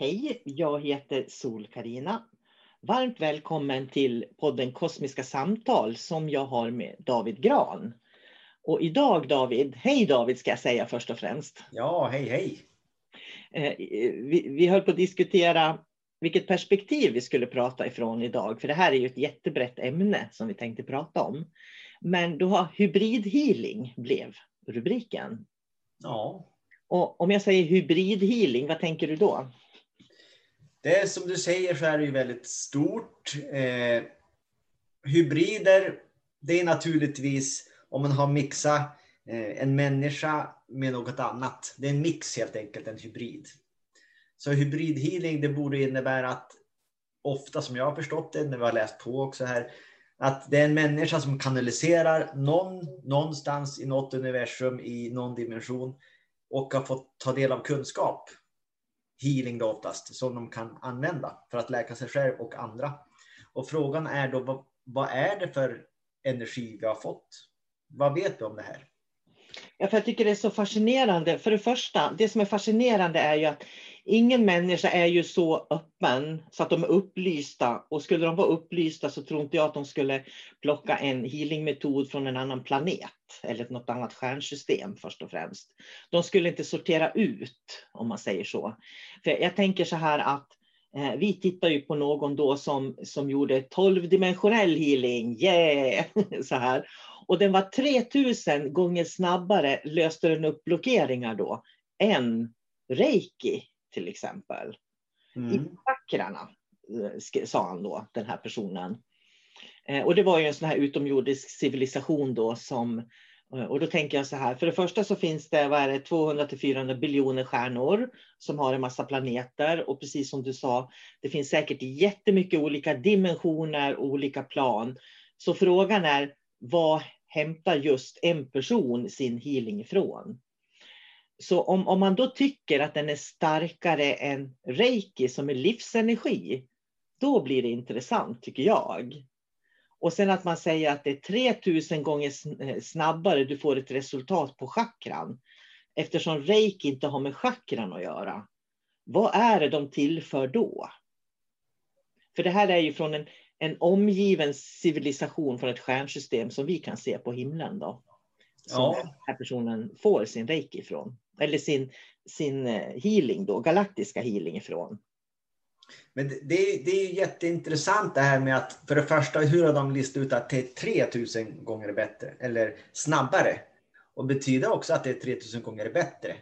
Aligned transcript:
Hej, 0.00 0.42
jag 0.44 0.80
heter 0.80 1.24
sol 1.28 1.66
karina 1.66 2.24
Varmt 2.80 3.20
välkommen 3.20 3.88
till 3.88 4.24
podden 4.40 4.72
Kosmiska 4.72 5.22
samtal 5.22 5.96
som 5.96 6.28
jag 6.28 6.44
har 6.44 6.70
med 6.70 6.96
David 6.98 7.42
Gran. 7.42 7.94
Och 8.62 8.82
idag 8.82 9.28
David, 9.28 9.76
hej 9.76 10.06
David 10.06 10.38
ska 10.38 10.50
jag 10.50 10.58
säga 10.58 10.86
först 10.86 11.10
och 11.10 11.18
främst. 11.18 11.64
Ja, 11.72 12.08
hej 12.12 12.28
hej. 12.28 12.58
Eh, 13.52 13.74
vi, 13.78 14.48
vi 14.48 14.66
höll 14.66 14.80
på 14.80 14.90
att 14.90 14.96
diskutera 14.96 15.78
vilket 16.20 16.46
perspektiv 16.46 17.12
vi 17.12 17.20
skulle 17.20 17.46
prata 17.46 17.86
ifrån 17.86 18.22
idag, 18.22 18.60
för 18.60 18.68
det 18.68 18.74
här 18.74 18.92
är 18.92 18.96
ju 18.96 19.06
ett 19.06 19.18
jättebrett 19.18 19.78
ämne 19.78 20.28
som 20.32 20.48
vi 20.48 20.54
tänkte 20.54 20.82
prata 20.82 21.22
om. 21.22 21.50
Men 22.00 22.38
då 22.38 22.46
har 22.46 22.66
hybridhealing 22.74 23.94
blev 23.96 24.34
rubriken. 24.66 25.46
Ja. 26.02 26.46
Och 26.88 27.20
om 27.20 27.30
jag 27.30 27.42
säger 27.42 27.64
hybridhealing, 27.64 28.66
vad 28.66 28.80
tänker 28.80 29.06
du 29.06 29.16
då? 29.16 29.46
Det 30.88 31.00
är 31.00 31.06
som 31.06 31.28
du 31.28 31.36
säger 31.36 31.74
så 31.74 31.84
är 31.84 31.98
det 31.98 32.04
ju 32.04 32.10
väldigt 32.10 32.46
stort. 32.46 33.34
Eh, 33.52 34.02
hybrider, 35.04 35.94
det 36.40 36.60
är 36.60 36.64
naturligtvis 36.64 37.64
om 37.88 38.02
man 38.02 38.10
har 38.10 38.26
mixat 38.26 38.80
eh, 39.26 39.62
en 39.62 39.76
människa 39.76 40.54
med 40.68 40.92
något 40.92 41.20
annat. 41.20 41.74
Det 41.78 41.86
är 41.86 41.90
en 41.90 42.02
mix 42.02 42.36
helt 42.36 42.56
enkelt, 42.56 42.88
en 42.88 42.98
hybrid. 42.98 43.46
Så 44.36 44.50
hybridhealing, 44.50 45.40
det 45.40 45.48
borde 45.48 45.82
innebära 45.82 46.28
att 46.28 46.52
ofta 47.22 47.62
som 47.62 47.76
jag 47.76 47.84
har 47.84 47.94
förstått 47.94 48.32
det, 48.32 48.44
när 48.44 48.58
vi 48.58 48.64
har 48.64 48.72
läst 48.72 48.98
på 48.98 49.22
också 49.22 49.44
här, 49.44 49.70
att 50.18 50.50
det 50.50 50.60
är 50.60 50.64
en 50.64 50.74
människa 50.74 51.20
som 51.20 51.38
kanaliserar 51.38 52.34
någon 52.34 52.86
någonstans 53.04 53.80
i 53.80 53.86
något 53.86 54.14
universum 54.14 54.80
i 54.80 55.10
någon 55.10 55.34
dimension 55.34 55.94
och 56.50 56.74
har 56.74 56.82
fått 56.82 57.18
ta 57.18 57.32
del 57.32 57.52
av 57.52 57.62
kunskap 57.62 58.30
healing 59.22 59.58
då 59.58 59.72
oftast, 59.72 60.14
som 60.14 60.34
de 60.34 60.50
kan 60.50 60.78
använda 60.82 61.38
för 61.50 61.58
att 61.58 61.70
läka 61.70 61.94
sig 61.94 62.08
själv 62.08 62.40
och 62.40 62.54
andra. 62.54 62.92
Och 63.52 63.68
frågan 63.68 64.06
är 64.06 64.28
då, 64.28 64.40
vad, 64.40 64.64
vad 64.84 65.08
är 65.10 65.40
det 65.40 65.48
för 65.48 65.82
energi 66.24 66.78
vi 66.80 66.86
har 66.86 66.94
fått? 66.94 67.28
Vad 67.88 68.14
vet 68.14 68.38
du 68.38 68.44
om 68.44 68.56
det 68.56 68.62
här? 68.62 68.84
Ja, 69.78 69.88
för 69.88 69.96
jag 69.96 70.04
tycker 70.04 70.24
det 70.24 70.30
är 70.30 70.34
så 70.34 70.50
fascinerande. 70.50 71.38
För 71.38 71.50
det 71.50 71.58
första, 71.58 72.12
det 72.18 72.28
som 72.28 72.40
är 72.40 72.44
fascinerande 72.44 73.18
är 73.20 73.34
ju 73.34 73.44
att 73.44 73.64
ingen 74.08 74.44
människa 74.44 74.88
är 74.88 75.06
ju 75.06 75.24
så 75.24 75.66
öppen 75.70 76.42
så 76.50 76.62
att 76.62 76.70
de 76.70 76.84
är 76.84 76.88
upplysta. 76.88 77.84
Och 77.88 78.02
skulle 78.02 78.26
de 78.26 78.36
vara 78.36 78.48
upplysta 78.48 79.10
så 79.10 79.22
tror 79.22 79.42
inte 79.42 79.56
jag 79.56 79.66
att 79.66 79.74
de 79.74 79.84
skulle 79.84 80.24
plocka 80.62 80.96
en 80.96 81.24
healingmetod 81.24 82.10
från 82.10 82.26
en 82.26 82.36
annan 82.36 82.64
planet 82.64 83.10
eller 83.42 83.68
något 83.70 83.90
annat 83.90 84.14
stjärnsystem 84.14 84.96
först 84.96 85.22
och 85.22 85.30
främst. 85.30 85.68
De 86.10 86.22
skulle 86.22 86.48
inte 86.48 86.64
sortera 86.64 87.10
ut, 87.10 87.86
om 87.92 88.08
man 88.08 88.18
säger 88.18 88.44
så. 88.44 88.76
För 89.24 89.30
jag 89.30 89.56
tänker 89.56 89.84
så 89.84 89.96
här 89.96 90.18
att 90.18 90.48
eh, 90.96 91.18
vi 91.18 91.40
tittar 91.40 91.68
ju 91.68 91.80
på 91.80 91.94
någon 91.94 92.36
då 92.36 92.56
som, 92.56 92.96
som 93.04 93.30
gjorde 93.30 93.60
12-dimensionell 93.60 94.76
healing, 94.76 95.42
yeah! 95.42 96.04
så 96.42 96.54
här. 96.54 96.86
Och 97.26 97.38
den 97.38 97.52
var 97.52 97.62
3000 97.62 98.72
gånger 98.72 99.04
snabbare 99.04 99.80
löste 99.84 100.28
den 100.28 100.44
upp 100.44 100.64
blockeringar 100.64 101.34
då 101.34 101.62
än 101.98 102.54
reiki 102.92 103.62
till 103.90 104.08
exempel. 104.08 104.76
Mm. 105.36 105.54
I 105.54 105.60
chakrarna, 105.84 106.48
eh, 107.34 107.44
sa 107.44 107.68
han 107.68 107.82
då, 107.82 108.08
den 108.12 108.26
här 108.26 108.36
personen. 108.36 109.02
Eh, 109.88 110.04
och 110.04 110.14
det 110.14 110.22
var 110.22 110.38
ju 110.38 110.46
en 110.46 110.54
sån 110.54 110.68
här 110.68 110.76
utomjordisk 110.76 111.50
civilisation 111.50 112.34
då 112.34 112.56
som 112.56 112.98
eh, 113.54 113.64
och 113.64 113.80
då 113.80 113.86
tänker 113.86 114.16
jag 114.16 114.26
så 114.26 114.36
här, 114.36 114.54
för 114.54 114.66
det 114.66 114.72
första 114.72 115.04
så 115.04 115.16
finns 115.16 115.50
det, 115.50 115.68
vad 115.68 115.80
är 115.80 115.88
det 115.88 116.00
200 116.00 116.46
till 116.46 116.60
400 116.60 116.94
biljoner 116.94 117.44
stjärnor 117.44 118.10
som 118.38 118.58
har 118.58 118.74
en 118.74 118.80
massa 118.80 119.04
planeter 119.04 119.90
och 119.90 120.00
precis 120.00 120.30
som 120.30 120.42
du 120.42 120.52
sa, 120.52 120.90
det 121.22 121.28
finns 121.28 121.48
säkert 121.48 121.82
jättemycket 121.82 122.60
olika 122.60 122.94
dimensioner 122.94 123.96
och 123.96 124.06
olika 124.06 124.42
plan. 124.42 124.96
Så 125.36 125.54
frågan 125.54 126.04
är, 126.04 126.34
vad 126.58 127.02
hämtar 127.28 127.76
just 127.76 128.18
en 128.22 128.50
person 128.50 129.10
sin 129.10 129.38
healing 129.38 129.80
ifrån? 129.80 130.40
Så 131.38 131.62
om, 131.62 131.88
om 131.88 132.00
man 132.00 132.14
då 132.14 132.26
tycker 132.26 132.80
att 132.80 132.94
den 132.94 133.08
är 133.08 133.16
starkare 133.16 134.14
än 134.14 134.56
reiki 134.66 135.28
som 135.28 135.50
är 135.50 135.54
livsenergi, 135.54 136.66
då 137.20 137.42
blir 137.42 137.62
det 137.62 137.68
intressant 137.68 138.42
tycker 138.42 138.62
jag. 138.62 139.24
Och 140.00 140.12
sen 140.12 140.30
att 140.30 140.44
man 140.44 140.56
säger 140.56 140.92
att 140.92 141.04
det 141.04 141.10
är 141.10 141.50
3000 141.52 142.02
gånger 142.02 142.32
eh, 142.62 142.80
snabbare 142.80 143.44
du 143.44 143.58
får 143.58 143.78
ett 143.78 143.90
resultat 143.90 144.56
på 144.56 144.66
chakran. 144.66 145.40
Eftersom 145.94 146.42
reiki 146.42 146.88
inte 146.88 147.06
har 147.06 147.20
med 147.20 147.36
chakran 147.36 147.92
att 147.92 148.02
göra. 148.02 148.46
Vad 149.04 149.34
är 149.34 149.60
det 149.60 149.68
de 149.68 149.90
tillför 149.90 150.48
då? 150.48 150.88
För 152.36 152.42
det 152.42 152.50
här 152.50 152.68
är 152.68 152.78
ju 152.78 152.92
från 152.92 153.14
en, 153.14 153.26
en 153.58 153.76
omgiven 153.80 154.54
civilisation 154.54 155.58
från 155.58 155.70
ett 155.70 155.78
stjärnsystem 155.78 156.50
som 156.50 156.66
vi 156.66 156.78
kan 156.78 156.96
se 156.96 157.18
på 157.18 157.32
himlen. 157.32 157.78
Då, 157.78 158.02
som 158.66 158.82
ja. 158.82 158.96
den 159.02 159.12
här 159.26 159.34
personen 159.34 159.96
får 160.02 160.24
sin 160.24 160.48
reiki 160.48 160.78
ifrån. 160.78 161.16
Eller 161.40 161.58
sin, 161.58 161.92
sin 162.28 162.66
eh, 162.66 163.00
healing 163.02 163.46
då, 163.46 163.60
galaktiska 163.60 164.20
healing 164.20 164.56
ifrån. 164.56 164.98
Men 166.12 166.28
det, 166.28 166.84
det 166.84 166.90
är 166.90 167.14
jätteintressant 167.14 168.14
det 168.14 168.20
här 168.20 168.40
med 168.40 168.56
att 168.56 168.80
för 168.88 168.94
det 168.94 169.02
första 169.02 169.40
hur 169.40 169.64
har 169.64 169.72
de 169.72 169.90
listat 169.92 170.22
ut 170.22 170.32
att 170.32 170.50
det 170.50 170.58
är 170.58 170.74
3000 171.02 171.64
gånger 171.64 171.92
bättre 171.92 172.34
eller 172.40 172.76
snabbare. 172.92 173.60
Och 174.14 174.26
betyder 174.26 174.72
också 174.72 174.94
att 174.94 175.04
det 175.04 175.10
är 175.10 175.14
3000 175.14 175.62
gånger 175.62 175.90
bättre. 175.92 176.36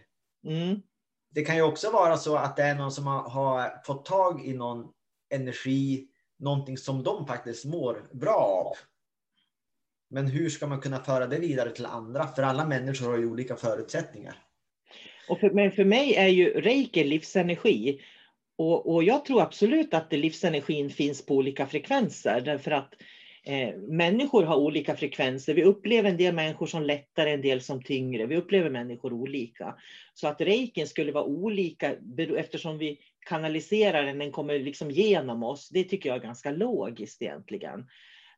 Mm. 0.47 0.83
Det 1.31 1.45
kan 1.45 1.57
ju 1.57 1.63
också 1.63 1.91
vara 1.91 2.17
så 2.17 2.37
att 2.37 2.57
det 2.57 2.63
är 2.63 2.75
någon 2.75 2.93
som 2.93 3.07
har, 3.07 3.29
har, 3.29 3.83
fått 3.85 4.05
tag 4.05 4.47
i 4.47 4.55
någon 4.55 4.93
energi, 5.31 6.09
någonting 6.39 6.79
som 6.79 7.03
de 7.03 7.27
faktiskt 7.27 7.65
mår 7.65 8.09
bra 8.13 8.35
av. 8.35 8.77
Men 10.11 10.27
hur 10.27 10.51
ska 10.51 10.67
man 10.67 10.81
kunna 10.81 11.05
föra 11.05 11.27
det 11.27 11.39
vidare 11.39 11.71
till 11.71 11.87
andra? 11.87 12.27
För 12.27 12.43
alla 12.43 12.67
människor 12.67 13.11
har 13.11 13.19
ju 13.19 13.27
olika 13.27 13.57
förutsättningar. 13.57 14.46
Och 15.29 15.41
för, 15.41 15.51
men 15.51 15.73
för 15.73 15.85
mig 15.85 16.15
är 16.15 16.29
ju 16.29 16.61
reiki 16.61 17.05
livsenergi. 17.05 18.01
Och, 18.59 18.95
och 18.95 19.05
jag 19.05 19.25
tror 19.25 19.43
absolut 19.43 19.95
att 19.95 20.13
livsenergin 20.13 20.91
finns 20.91 21.27
på 21.27 21.35
olika 21.35 21.67
frekvenser 21.67 22.41
därför 22.41 22.71
att 22.71 22.95
eh, 23.45 23.75
människor 23.77 24.43
har 24.43 24.57
olika 24.57 24.97
frekvenser. 24.97 25.55
Vi 25.55 25.65
upplever 25.65 26.11
en 26.11 26.17
del 26.17 26.35
människor 26.35 26.67
som 26.67 26.83
lättare, 26.83 27.31
en 27.31 27.43
del 27.43 27.61
som 27.61 27.83
tyngre. 27.83 28.27
Vi 28.27 28.37
upplever 28.37 28.71
människor 28.71 29.13
olika. 29.13 29.75
Så 30.15 30.29
att 30.29 30.41
reikin 30.41 30.87
skulle 30.87 31.13
vara 31.13 31.25
olika 31.25 31.95
eftersom 32.37 32.79
vi 32.79 32.99
kanaliserar 33.27 34.03
den, 34.03 34.19
den 34.19 34.33
kommer 34.33 34.59
liksom 34.59 34.91
genom 34.91 35.43
oss. 35.43 35.69
Det 35.69 35.85
tycker 35.85 36.09
jag 36.09 36.19
är 36.19 36.23
ganska 36.23 36.51
logiskt 36.51 37.23
egentligen. 37.23 37.87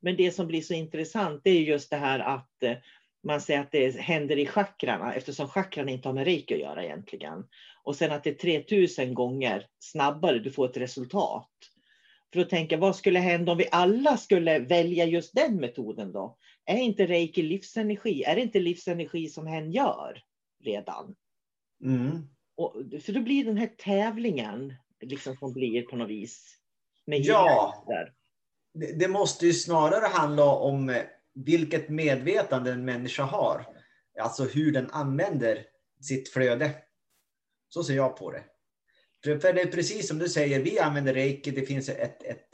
Men 0.01 0.17
det 0.17 0.31
som 0.31 0.47
blir 0.47 0.61
så 0.61 0.75
intressant 0.75 1.41
det 1.45 1.51
är 1.51 1.61
just 1.61 1.91
det 1.91 1.97
här 1.97 2.19
att 2.19 2.63
eh, 2.63 2.77
man 3.23 3.41
säger 3.41 3.61
att 3.61 3.73
det 3.73 3.97
händer 3.97 4.39
i 4.39 4.47
chakrarna 4.47 5.15
eftersom 5.15 5.49
chakran 5.49 5.89
inte 5.89 6.09
har 6.09 6.15
med 6.15 6.25
reiki 6.25 6.55
att 6.55 6.61
göra 6.61 6.85
egentligen. 6.85 7.45
Och 7.83 7.97
sen 7.97 8.13
att 8.13 8.25
det 8.25 8.31
är 8.31 8.35
3000 8.35 9.15
gånger 9.15 9.67
snabbare 9.79 10.39
du 10.39 10.51
får 10.51 10.71
ett 10.71 10.77
resultat. 10.77 11.51
För 12.33 12.41
att 12.41 12.51
tänka 12.51 12.77
vad 12.77 12.97
skulle 12.97 13.19
hända 13.19 13.53
om 13.53 13.59
vi 13.59 13.69
alla 13.73 14.17
skulle 14.17 14.59
välja 14.59 15.05
just 15.05 15.35
den 15.35 15.57
metoden 15.57 16.13
då? 16.13 16.37
Är 16.65 16.77
inte 16.77 17.07
reiki 17.07 17.43
livsenergi? 17.43 18.23
Är 18.23 18.35
det 18.35 18.43
inte 18.43 18.61
livsenergi 18.61 19.29
som 19.29 19.47
hen 19.47 19.73
gör 19.73 20.23
redan? 20.65 21.15
Mm. 21.85 22.29
Och, 22.57 22.75
för 23.03 23.13
då 23.13 23.21
blir 23.21 23.45
den 23.45 23.57
här 23.57 23.71
tävlingen 23.79 24.75
liksom 25.01 25.37
som 25.37 25.53
blir 25.53 25.83
på 25.83 25.97
något 25.97 26.09
vis. 26.09 26.59
ja, 27.05 27.85
det, 28.75 28.99
det 28.99 29.09
måste 29.09 29.47
ju 29.47 29.53
snarare 29.53 30.07
handla 30.07 30.45
om 30.45 31.03
vilket 31.45 31.89
medvetande 31.89 32.73
en 32.73 32.85
människa 32.85 33.23
har. 33.23 33.67
Alltså 34.21 34.45
hur 34.45 34.73
den 34.73 34.91
använder 34.91 35.65
sitt 36.01 36.29
flöde. 36.29 36.75
Så 37.69 37.85
ser 37.85 37.95
jag 37.95 38.17
på 38.17 38.31
det. 38.31 38.45
För, 39.25 39.53
det 39.53 39.63
är 39.63 39.73
precis 39.73 40.09
som 40.09 40.19
du 40.19 40.29
säger, 40.29 40.63
vi 40.63 40.79
använder 40.79 41.15
reiki, 41.15 41.51
det 41.51 41.67
finns 41.67 41.89
ett, 41.89 42.23
ett, 42.23 42.49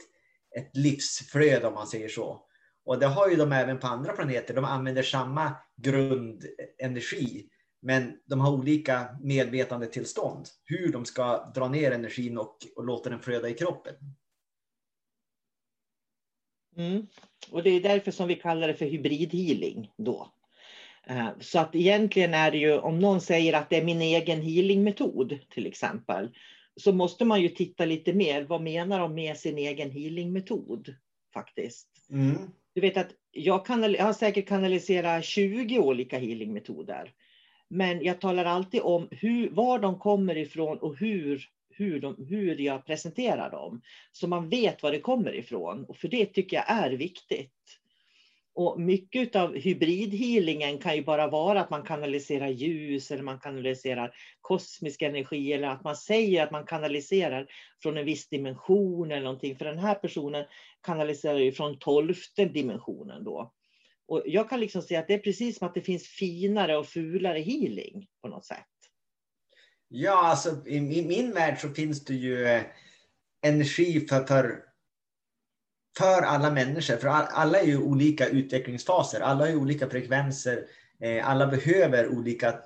ett 0.57 0.77
livsflöde 0.77 1.67
om 1.67 1.73
man 1.73 1.87
säger 1.87 2.09
så. 2.09 2.45
Och 2.85 2.99
det 2.99 3.05
har 3.05 3.29
ju 3.29 3.35
de 3.35 3.51
även 3.51 3.79
på 3.79 3.87
andra 3.87 4.13
planeter. 4.13 4.53
De 4.53 4.65
använder 4.65 5.03
samma 5.03 5.55
grundenergi. 5.77 7.49
Men 7.81 8.19
de 8.25 8.39
har 8.39 8.51
olika 8.51 9.17
medvetandetillstånd. 9.21 10.47
Hur 10.63 10.91
de 10.91 11.05
ska 11.05 11.51
dra 11.55 11.67
ner 11.67 11.91
energin 11.91 12.37
och, 12.37 12.57
och 12.75 12.85
låta 12.85 13.09
den 13.09 13.19
flöda 13.19 13.49
i 13.49 13.53
kroppen. 13.53 13.95
Mm. 16.77 17.07
Och 17.51 17.63
det 17.63 17.69
är 17.69 17.81
därför 17.81 18.11
som 18.11 18.27
vi 18.27 18.35
kallar 18.35 18.67
det 18.67 18.73
för 18.73 18.85
hybridhealing 18.85 19.91
då. 19.97 20.31
Eh, 21.07 21.29
så 21.39 21.59
att 21.59 21.75
egentligen 21.75 22.33
är 22.33 22.51
det 22.51 22.57
ju, 22.57 22.77
om 22.77 22.99
någon 22.99 23.21
säger 23.21 23.53
att 23.53 23.69
det 23.69 23.77
är 23.77 23.83
min 23.83 24.01
egen 24.01 24.41
healingmetod 24.41 25.39
till 25.49 25.67
exempel, 25.67 26.29
så 26.77 26.91
måste 26.93 27.25
man 27.25 27.41
ju 27.41 27.49
titta 27.49 27.85
lite 27.85 28.13
mer. 28.13 28.43
Vad 28.43 28.61
menar 28.61 28.99
de 28.99 29.13
med 29.13 29.37
sin 29.37 29.57
egen 29.57 29.91
healingmetod 29.91 30.95
faktiskt? 31.33 31.87
Mm. 32.09 32.37
Du 32.73 32.81
vet 32.81 32.97
att 32.97 33.11
jag, 33.31 33.65
kanal, 33.65 33.95
jag 33.95 34.05
har 34.05 34.13
säkert 34.13 34.47
kanaliserat 34.47 35.25
20 35.25 35.79
olika 35.79 36.19
healingmetoder. 36.19 37.11
Men 37.69 38.03
jag 38.03 38.21
talar 38.21 38.45
alltid 38.45 38.81
om 38.81 39.07
hur, 39.11 39.49
var 39.49 39.79
de 39.79 39.99
kommer 39.99 40.37
ifrån 40.37 40.77
och 40.77 40.97
hur 40.97 41.49
hur, 41.77 41.99
de, 41.99 42.25
hur 42.29 42.61
jag 42.61 42.85
presenterar 42.85 43.51
dem. 43.51 43.81
Så 44.11 44.27
man 44.27 44.49
vet 44.49 44.83
var 44.83 44.91
det 44.91 44.99
kommer 44.99 45.35
ifrån. 45.35 45.85
Och 45.85 45.97
för 45.97 46.07
det 46.07 46.25
tycker 46.25 46.57
jag 46.57 46.65
är 46.67 46.91
viktigt. 46.91 47.51
Och 48.53 48.81
mycket 48.81 49.35
av 49.35 49.55
hybridhealingen 49.55 50.77
kan 50.77 50.95
ju 50.95 51.03
bara 51.03 51.27
vara 51.27 51.61
att 51.61 51.69
man 51.69 51.83
kanaliserar 51.83 52.47
ljus 52.47 53.11
eller 53.11 53.23
man 53.23 53.39
kanaliserar 53.39 54.15
kosmisk 54.41 55.01
energi 55.01 55.53
eller 55.53 55.67
att 55.67 55.83
man 55.83 55.95
säger 55.95 56.43
att 56.43 56.51
man 56.51 56.65
kanaliserar 56.65 57.47
från 57.81 57.97
en 57.97 58.05
viss 58.05 58.29
dimension 58.29 59.11
eller 59.11 59.23
någonting. 59.23 59.57
För 59.57 59.65
den 59.65 59.79
här 59.79 59.95
personen 59.95 60.45
kanaliserar 60.81 61.37
ju 61.39 61.51
från 61.51 61.79
tolfte 61.79 62.45
dimensionen 62.45 63.23
då. 63.23 63.53
Och 64.07 64.21
jag 64.25 64.49
kan 64.49 64.59
liksom 64.59 64.81
säga 64.81 64.99
att 64.99 65.07
det 65.07 65.13
är 65.13 65.19
precis 65.19 65.57
som 65.57 65.67
att 65.67 65.73
det 65.73 65.81
finns 65.81 66.07
finare 66.07 66.77
och 66.77 66.87
fulare 66.87 67.39
healing 67.39 68.07
på 68.21 68.27
något 68.27 68.45
sätt. 68.45 68.74
Ja, 69.87 70.27
alltså 70.27 70.67
i, 70.67 70.77
i 70.77 71.07
min 71.07 71.33
värld 71.33 71.59
så 71.61 71.69
finns 71.69 72.05
det 72.05 72.13
ju 72.13 72.45
eh, 72.45 72.63
energi 73.41 74.07
för, 74.07 74.23
för, 74.23 74.63
för 75.97 76.21
alla 76.21 76.51
människor. 76.51 76.97
För 76.97 77.07
alla 77.07 77.59
är 77.59 77.65
ju 77.65 77.77
olika 77.77 78.27
utvecklingsfaser. 78.27 79.21
Alla 79.21 79.45
har 79.45 79.55
olika 79.55 79.89
frekvenser. 79.89 80.67
Eh, 80.99 81.29
alla 81.29 81.47
behöver 81.47 82.07
olika 82.07 82.59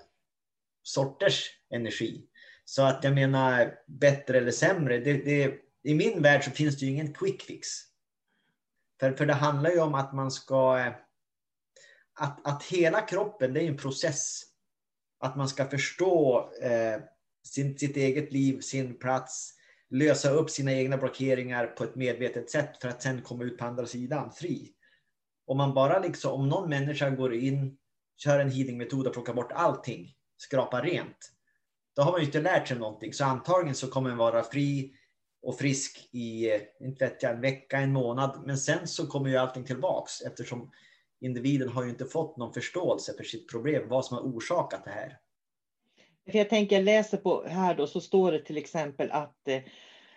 sorters 0.84 1.50
energi. 1.70 2.26
Så 2.66 2.84
att 2.84 3.04
jag 3.04 3.14
menar 3.14 3.76
bättre 3.88 4.38
eller 4.38 4.52
sämre. 4.52 4.98
Det, 4.98 5.14
det, 5.14 5.54
I 5.84 5.96
min 5.96 6.22
värld 6.22 6.44
så 6.44 6.52
finns 6.52 6.80
det 6.80 6.86
ju 6.86 6.92
ingen 6.92 7.14
quick 7.14 7.42
fix. 7.42 7.68
För, 9.00 9.12
för 9.12 9.26
det 9.26 9.34
handlar 9.34 9.70
ju 9.70 9.80
om 9.80 9.94
att 9.94 10.14
man 10.14 10.32
ska... 10.32 10.80
Eh, 10.80 10.94
att, 12.14 12.48
att 12.48 12.64
hela 12.64 13.02
kroppen, 13.02 13.54
det 13.54 13.62
är 13.62 13.68
en 13.68 13.78
process 13.78 14.49
att 15.20 15.36
man 15.36 15.50
ska 15.50 15.66
förstå 15.66 16.50
eh, 16.62 17.02
sin, 17.44 17.78
sitt 17.78 17.98
eget 17.98 18.34
liv, 18.34 18.60
sin 18.62 19.00
plats, 19.00 19.54
lösa 19.90 20.30
upp 20.30 20.50
sina 20.50 20.72
egna 20.72 20.98
blockeringar 20.98 21.68
på 21.68 21.84
ett 21.84 21.96
medvetet 21.96 22.50
sätt 22.50 22.78
för 22.82 22.90
att 22.90 23.02
sen 23.02 23.22
komma 23.22 23.44
ut 23.44 23.58
på 23.58 23.66
andra 23.66 23.86
sidan 23.86 24.32
fri. 24.32 24.74
Om 25.46 25.58
man 25.58 25.74
bara 25.74 26.00
liksom, 26.00 26.34
om 26.34 26.50
någon 26.50 26.70
människa 26.70 27.10
går 27.10 27.34
in, 27.34 27.78
kör 28.18 28.40
en 28.40 28.52
healingmetod 28.52 29.08
och 29.08 29.14
plockar 29.14 29.34
bort 29.34 29.52
allting, 29.52 30.14
skrapar 30.38 30.82
rent, 30.82 31.32
då 31.96 32.02
har 32.02 32.12
man 32.12 32.22
ju 32.22 32.26
inte 32.26 32.42
lärt 32.42 32.68
sig 32.68 32.78
någonting. 32.78 33.14
Så 33.14 33.26
antagligen 33.26 33.76
så 33.76 33.88
kommer 33.88 34.10
man 34.10 34.18
vara 34.18 34.44
fri 34.44 34.94
och 35.42 35.58
frisk 35.58 36.10
i, 36.12 36.52
eh, 36.52 36.62
inte 36.80 37.06
vet 37.06 37.24
jag, 37.24 37.32
en 37.32 37.42
vecka, 37.42 37.78
en 37.78 37.94
månad. 37.94 38.44
Men 38.46 38.58
sen 38.58 38.88
så 38.88 39.08
kommer 39.08 39.30
ju 39.30 39.38
allting 39.38 39.64
tillbaks 39.64 40.22
eftersom 40.22 40.72
individen 41.22 41.70
har 41.70 41.84
ju 41.84 41.90
inte 41.90 42.06
fått 42.06 42.38
någon 42.38 42.54
förståelse 42.54 43.14
för 43.18 43.24
sitt 43.24 43.52
problem, 43.52 43.90
vad 43.90 44.06
som 44.06 44.18
har 44.18 44.24
orsakat 44.24 44.86
det 44.86 44.92
här. 44.92 45.18
För 46.32 46.38
jag 46.38 46.50
tänker, 46.50 46.76
jag 46.76 46.86
läser 46.86 47.18
på 47.18 47.44
här 47.48 47.76
då, 47.76 47.88
så 47.88 48.02
står 48.02 48.32
det 48.32 48.40
till 48.40 48.58
exempel 48.58 49.12
att 49.12 49.48
eh, 49.48 49.62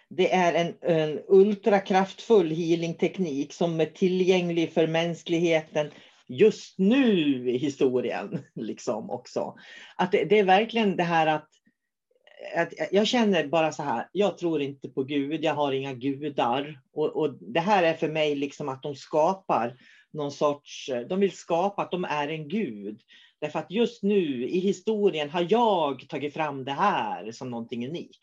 det 0.09 0.33
är 0.33 0.55
en, 0.55 0.75
en 0.81 1.21
ultrakraftfull 1.29 2.51
healingteknik 2.51 3.53
som 3.53 3.81
är 3.81 3.87
tillgänglig 3.87 4.73
för 4.73 4.87
mänskligheten 4.87 5.91
just 6.29 6.79
nu 6.79 7.51
i 7.51 7.59
historien. 7.59 8.45
Liksom 8.55 9.11
också. 9.11 9.57
Att 9.97 10.13
det, 10.13 10.25
det, 10.25 10.39
är 10.39 10.45
verkligen 10.45 10.97
det 10.97 11.03
här 11.03 11.27
att 11.27 11.49
att 12.57 12.73
jag 12.91 13.07
känner 13.07 13.47
bara 13.47 13.73
så 13.73 13.83
här, 13.83 14.09
jag 14.13 14.39
tror 14.39 14.63
inte 14.63 14.89
på 14.89 15.05
Gud, 15.05 15.45
jag 15.45 15.55
har 15.55 15.73
inga 15.73 15.95
gudar. 15.95 16.81
Och, 16.93 17.17
och 17.17 17.35
det 17.41 17.61
här 17.61 17.83
är 17.83 17.95
för 17.95 18.09
mig 18.09 18.35
liksom 18.35 18.69
att 18.69 18.83
de 18.83 18.95
skapar 18.95 19.77
någon 20.13 20.33
sorts, 20.33 20.91
de 21.09 21.21
vill 21.21 21.37
skapa 21.37 21.83
att 21.83 21.91
de 21.91 22.05
är 22.05 22.29
en 22.29 22.49
gud. 22.49 23.01
Därför 23.41 23.59
att 23.59 23.71
just 23.71 24.03
nu 24.03 24.49
i 24.49 24.59
historien 24.59 25.31
har 25.31 25.47
jag 25.51 26.09
tagit 26.09 26.35
fram 26.35 26.65
det 26.65 26.73
här 26.73 27.33
som 27.33 27.51
någonting 27.51 27.89
unikt. 27.89 28.19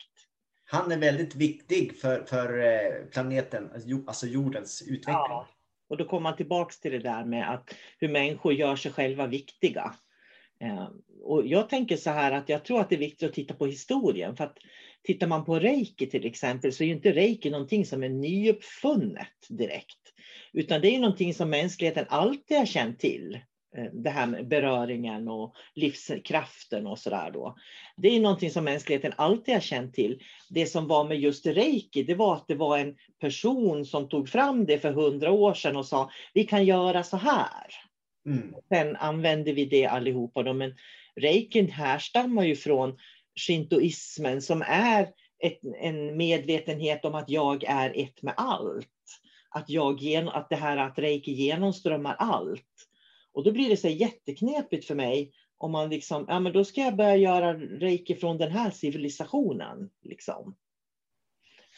Han 0.64 0.92
är 0.92 0.98
väldigt 0.98 1.34
viktig 1.34 1.96
för, 1.96 2.24
för 2.24 2.58
eh, 2.58 3.04
planeten, 3.12 3.70
alltså 4.06 4.26
jordens 4.26 4.82
utveckling. 4.82 5.14
Ja. 5.14 5.48
Och 5.88 5.96
då 5.96 6.04
kommer 6.04 6.22
man 6.22 6.36
tillbaks 6.36 6.80
till 6.80 6.92
det 6.92 6.98
där 6.98 7.24
med 7.24 7.54
att 7.54 7.74
hur 7.98 8.08
människor 8.08 8.52
gör 8.52 8.76
sig 8.76 8.92
själva 8.92 9.26
viktiga. 9.26 9.94
Eh, 10.60 10.88
och 11.22 11.46
jag 11.46 11.68
tänker 11.68 11.96
så 11.96 12.10
här 12.10 12.32
att 12.32 12.48
jag 12.48 12.64
tror 12.64 12.80
att 12.80 12.88
det 12.88 12.94
är 12.94 12.98
viktigt 12.98 13.28
att 13.28 13.34
titta 13.34 13.54
på 13.54 13.66
historien. 13.66 14.36
För 14.36 14.44
att 14.44 14.58
tittar 15.02 15.26
man 15.26 15.44
på 15.44 15.58
reiki 15.58 16.10
till 16.10 16.26
exempel 16.26 16.72
så 16.72 16.82
är 16.82 16.86
ju 16.86 16.94
inte 16.94 17.12
reiki 17.12 17.50
någonting 17.50 17.86
som 17.86 18.02
är 18.02 18.08
nyuppfunnet 18.08 19.48
direkt. 19.48 20.09
Utan 20.52 20.80
det 20.80 20.94
är 20.94 21.00
någonting 21.00 21.34
som 21.34 21.50
mänskligheten 21.50 22.06
alltid 22.08 22.56
har 22.58 22.66
känt 22.66 22.98
till. 22.98 23.40
Eh, 23.76 23.84
det 23.92 24.10
här 24.10 24.26
med 24.26 24.48
beröringen 24.48 25.28
och 25.28 25.54
livskraften 25.74 26.86
och 26.86 26.98
sådär 26.98 27.30
då. 27.30 27.56
Det 27.96 28.08
är 28.08 28.20
någonting 28.20 28.50
som 28.50 28.64
mänskligheten 28.64 29.12
alltid 29.16 29.54
har 29.54 29.60
känt 29.60 29.94
till. 29.94 30.22
Det 30.48 30.66
som 30.66 30.88
var 30.88 31.04
med 31.04 31.20
just 31.20 31.46
reiki, 31.46 32.02
det 32.02 32.14
var 32.14 32.34
att 32.34 32.48
det 32.48 32.54
var 32.54 32.78
en 32.78 32.96
person 33.20 33.84
som 33.84 34.08
tog 34.08 34.28
fram 34.28 34.66
det 34.66 34.78
för 34.78 34.92
hundra 34.92 35.30
år 35.30 35.54
sedan 35.54 35.76
och 35.76 35.86
sa 35.86 36.10
vi 36.34 36.44
kan 36.44 36.64
göra 36.64 37.02
så 37.02 37.16
här. 37.16 37.74
Mm. 38.26 38.54
Sen 38.68 38.96
använder 38.96 39.52
vi 39.52 39.64
det 39.64 39.86
allihopa. 39.86 40.42
Då. 40.42 40.52
Men 40.52 40.74
reikin 41.16 41.70
härstammar 41.70 42.44
ju 42.44 42.56
från 42.56 42.98
shintoismen 43.46 44.42
som 44.42 44.62
är 44.66 45.08
ett, 45.42 45.60
en 45.80 46.16
medvetenhet 46.16 47.04
om 47.04 47.14
att 47.14 47.30
jag 47.30 47.64
är 47.64 47.92
ett 47.96 48.22
med 48.22 48.34
allt. 48.36 48.86
Att, 49.50 49.70
jag, 49.70 50.28
att 50.32 50.50
det 50.50 50.56
här 50.56 50.76
att 50.76 50.98
reiki 50.98 51.32
genomströmmar 51.32 52.16
allt. 52.18 52.88
Och 53.32 53.44
då 53.44 53.52
blir 53.52 53.68
det 53.68 53.76
så 53.76 53.88
jätteknepigt 53.88 54.86
för 54.86 54.94
mig 54.94 55.32
om 55.58 55.72
man 55.72 55.90
liksom, 55.90 56.24
ja 56.28 56.40
men 56.40 56.52
då 56.52 56.64
ska 56.64 56.80
jag 56.80 56.96
börja 56.96 57.16
göra 57.16 57.54
reiki 57.54 58.14
från 58.14 58.38
den 58.38 58.50
här 58.50 58.70
civilisationen. 58.70 59.90
Liksom. 60.02 60.56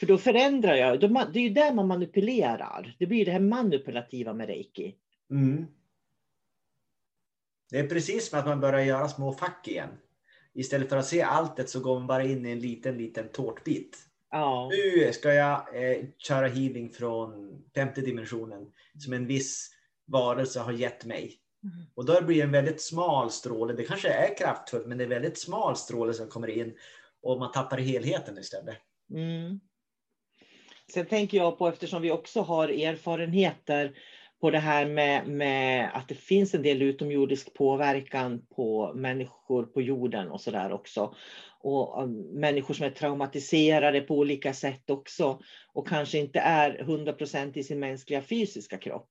För 0.01 0.07
då 0.07 0.19
förändrar 0.19 0.75
jag, 0.75 1.01
det 1.01 1.07
är 1.39 1.43
ju 1.43 1.49
där 1.49 1.75
man 1.75 1.89
manipulerar. 1.89 2.97
Det 2.99 3.07
blir 3.07 3.25
det 3.25 3.31
här 3.31 3.41
manipulativa 3.41 4.33
med 4.33 4.47
reiki. 4.47 4.95
Mm. 5.31 5.67
Det 7.71 7.79
är 7.79 7.87
precis 7.87 8.29
som 8.29 8.39
att 8.39 8.47
man 8.47 8.61
börjar 8.61 8.85
göra 8.85 9.09
små 9.09 9.33
fack 9.33 9.69
igen. 9.69 9.91
Istället 10.55 10.89
för 10.89 10.97
att 10.97 11.07
se 11.07 11.23
alltet 11.23 11.71
så 11.71 11.81
går 11.81 11.99
man 11.99 12.07
bara 12.07 12.25
in 12.25 12.47
i 12.47 12.51
en 12.51 12.59
liten, 12.59 12.99
liten 12.99 13.29
tårtbit. 13.29 13.99
Ja. 14.33 14.71
Nu 14.73 15.13
ska 15.13 15.35
jag 15.35 15.57
eh, 15.75 16.05
köra 16.19 16.49
healing 16.49 16.91
från 16.91 17.63
femte 17.75 18.01
dimensionen 18.01 18.73
som 18.99 19.13
en 19.13 19.27
viss 19.27 19.71
varelse 20.07 20.61
har 20.61 20.73
gett 20.73 21.05
mig. 21.05 21.39
Mm. 21.65 21.87
Och 21.95 22.05
då 22.05 22.23
blir 22.23 22.37
det 22.37 22.43
en 22.43 22.53
väldigt 22.53 22.83
smal 22.83 23.31
stråle. 23.31 23.75
Det 23.75 23.85
kanske 23.85 24.09
är 24.09 24.37
kraftfullt, 24.37 24.87
men 24.87 24.99
det 24.99 25.05
är 25.05 25.09
väldigt 25.09 25.39
smal 25.39 25.77
stråle 25.77 26.15
som 26.15 26.29
kommer 26.29 26.49
in 26.49 26.75
och 27.23 27.39
man 27.39 27.53
tappar 27.53 27.79
helheten 27.79 28.39
istället. 28.39 28.77
Mm. 29.11 29.61
Sen 30.93 31.07
tänker 31.07 31.39
jag 31.39 31.59
på, 31.59 31.69
eftersom 31.69 32.03
vi 32.03 32.11
också 32.11 32.41
har 32.41 32.69
erfarenheter 32.69 33.99
på 34.43 34.51
det 34.51 34.59
här 34.59 34.87
med, 34.87 35.29
med, 35.29 35.91
att 35.95 36.09
det 36.09 36.15
finns 36.15 36.55
en 36.55 36.63
del 36.63 36.83
utomjordisk 36.83 37.55
påverkan 37.55 38.47
på 38.57 38.93
människor 38.95 39.63
på 39.63 39.83
jorden 39.83 40.31
och 40.31 40.41
sådär 40.41 40.73
också. 40.73 41.15
Och 41.61 42.03
um, 42.03 42.13
människor 42.41 42.75
som 42.75 42.87
är 42.87 42.91
traumatiserade 42.91 44.01
på 44.01 44.19
olika 44.19 44.53
sätt 44.53 44.91
också 44.91 45.41
och 45.73 45.89
kanske 45.89 46.19
inte 46.19 46.41
är 46.41 46.79
100% 46.79 47.59
i 47.59 47.63
sin 47.63 47.81
mänskliga 47.81 48.23
fysiska 48.23 48.79
kropp. 48.79 49.11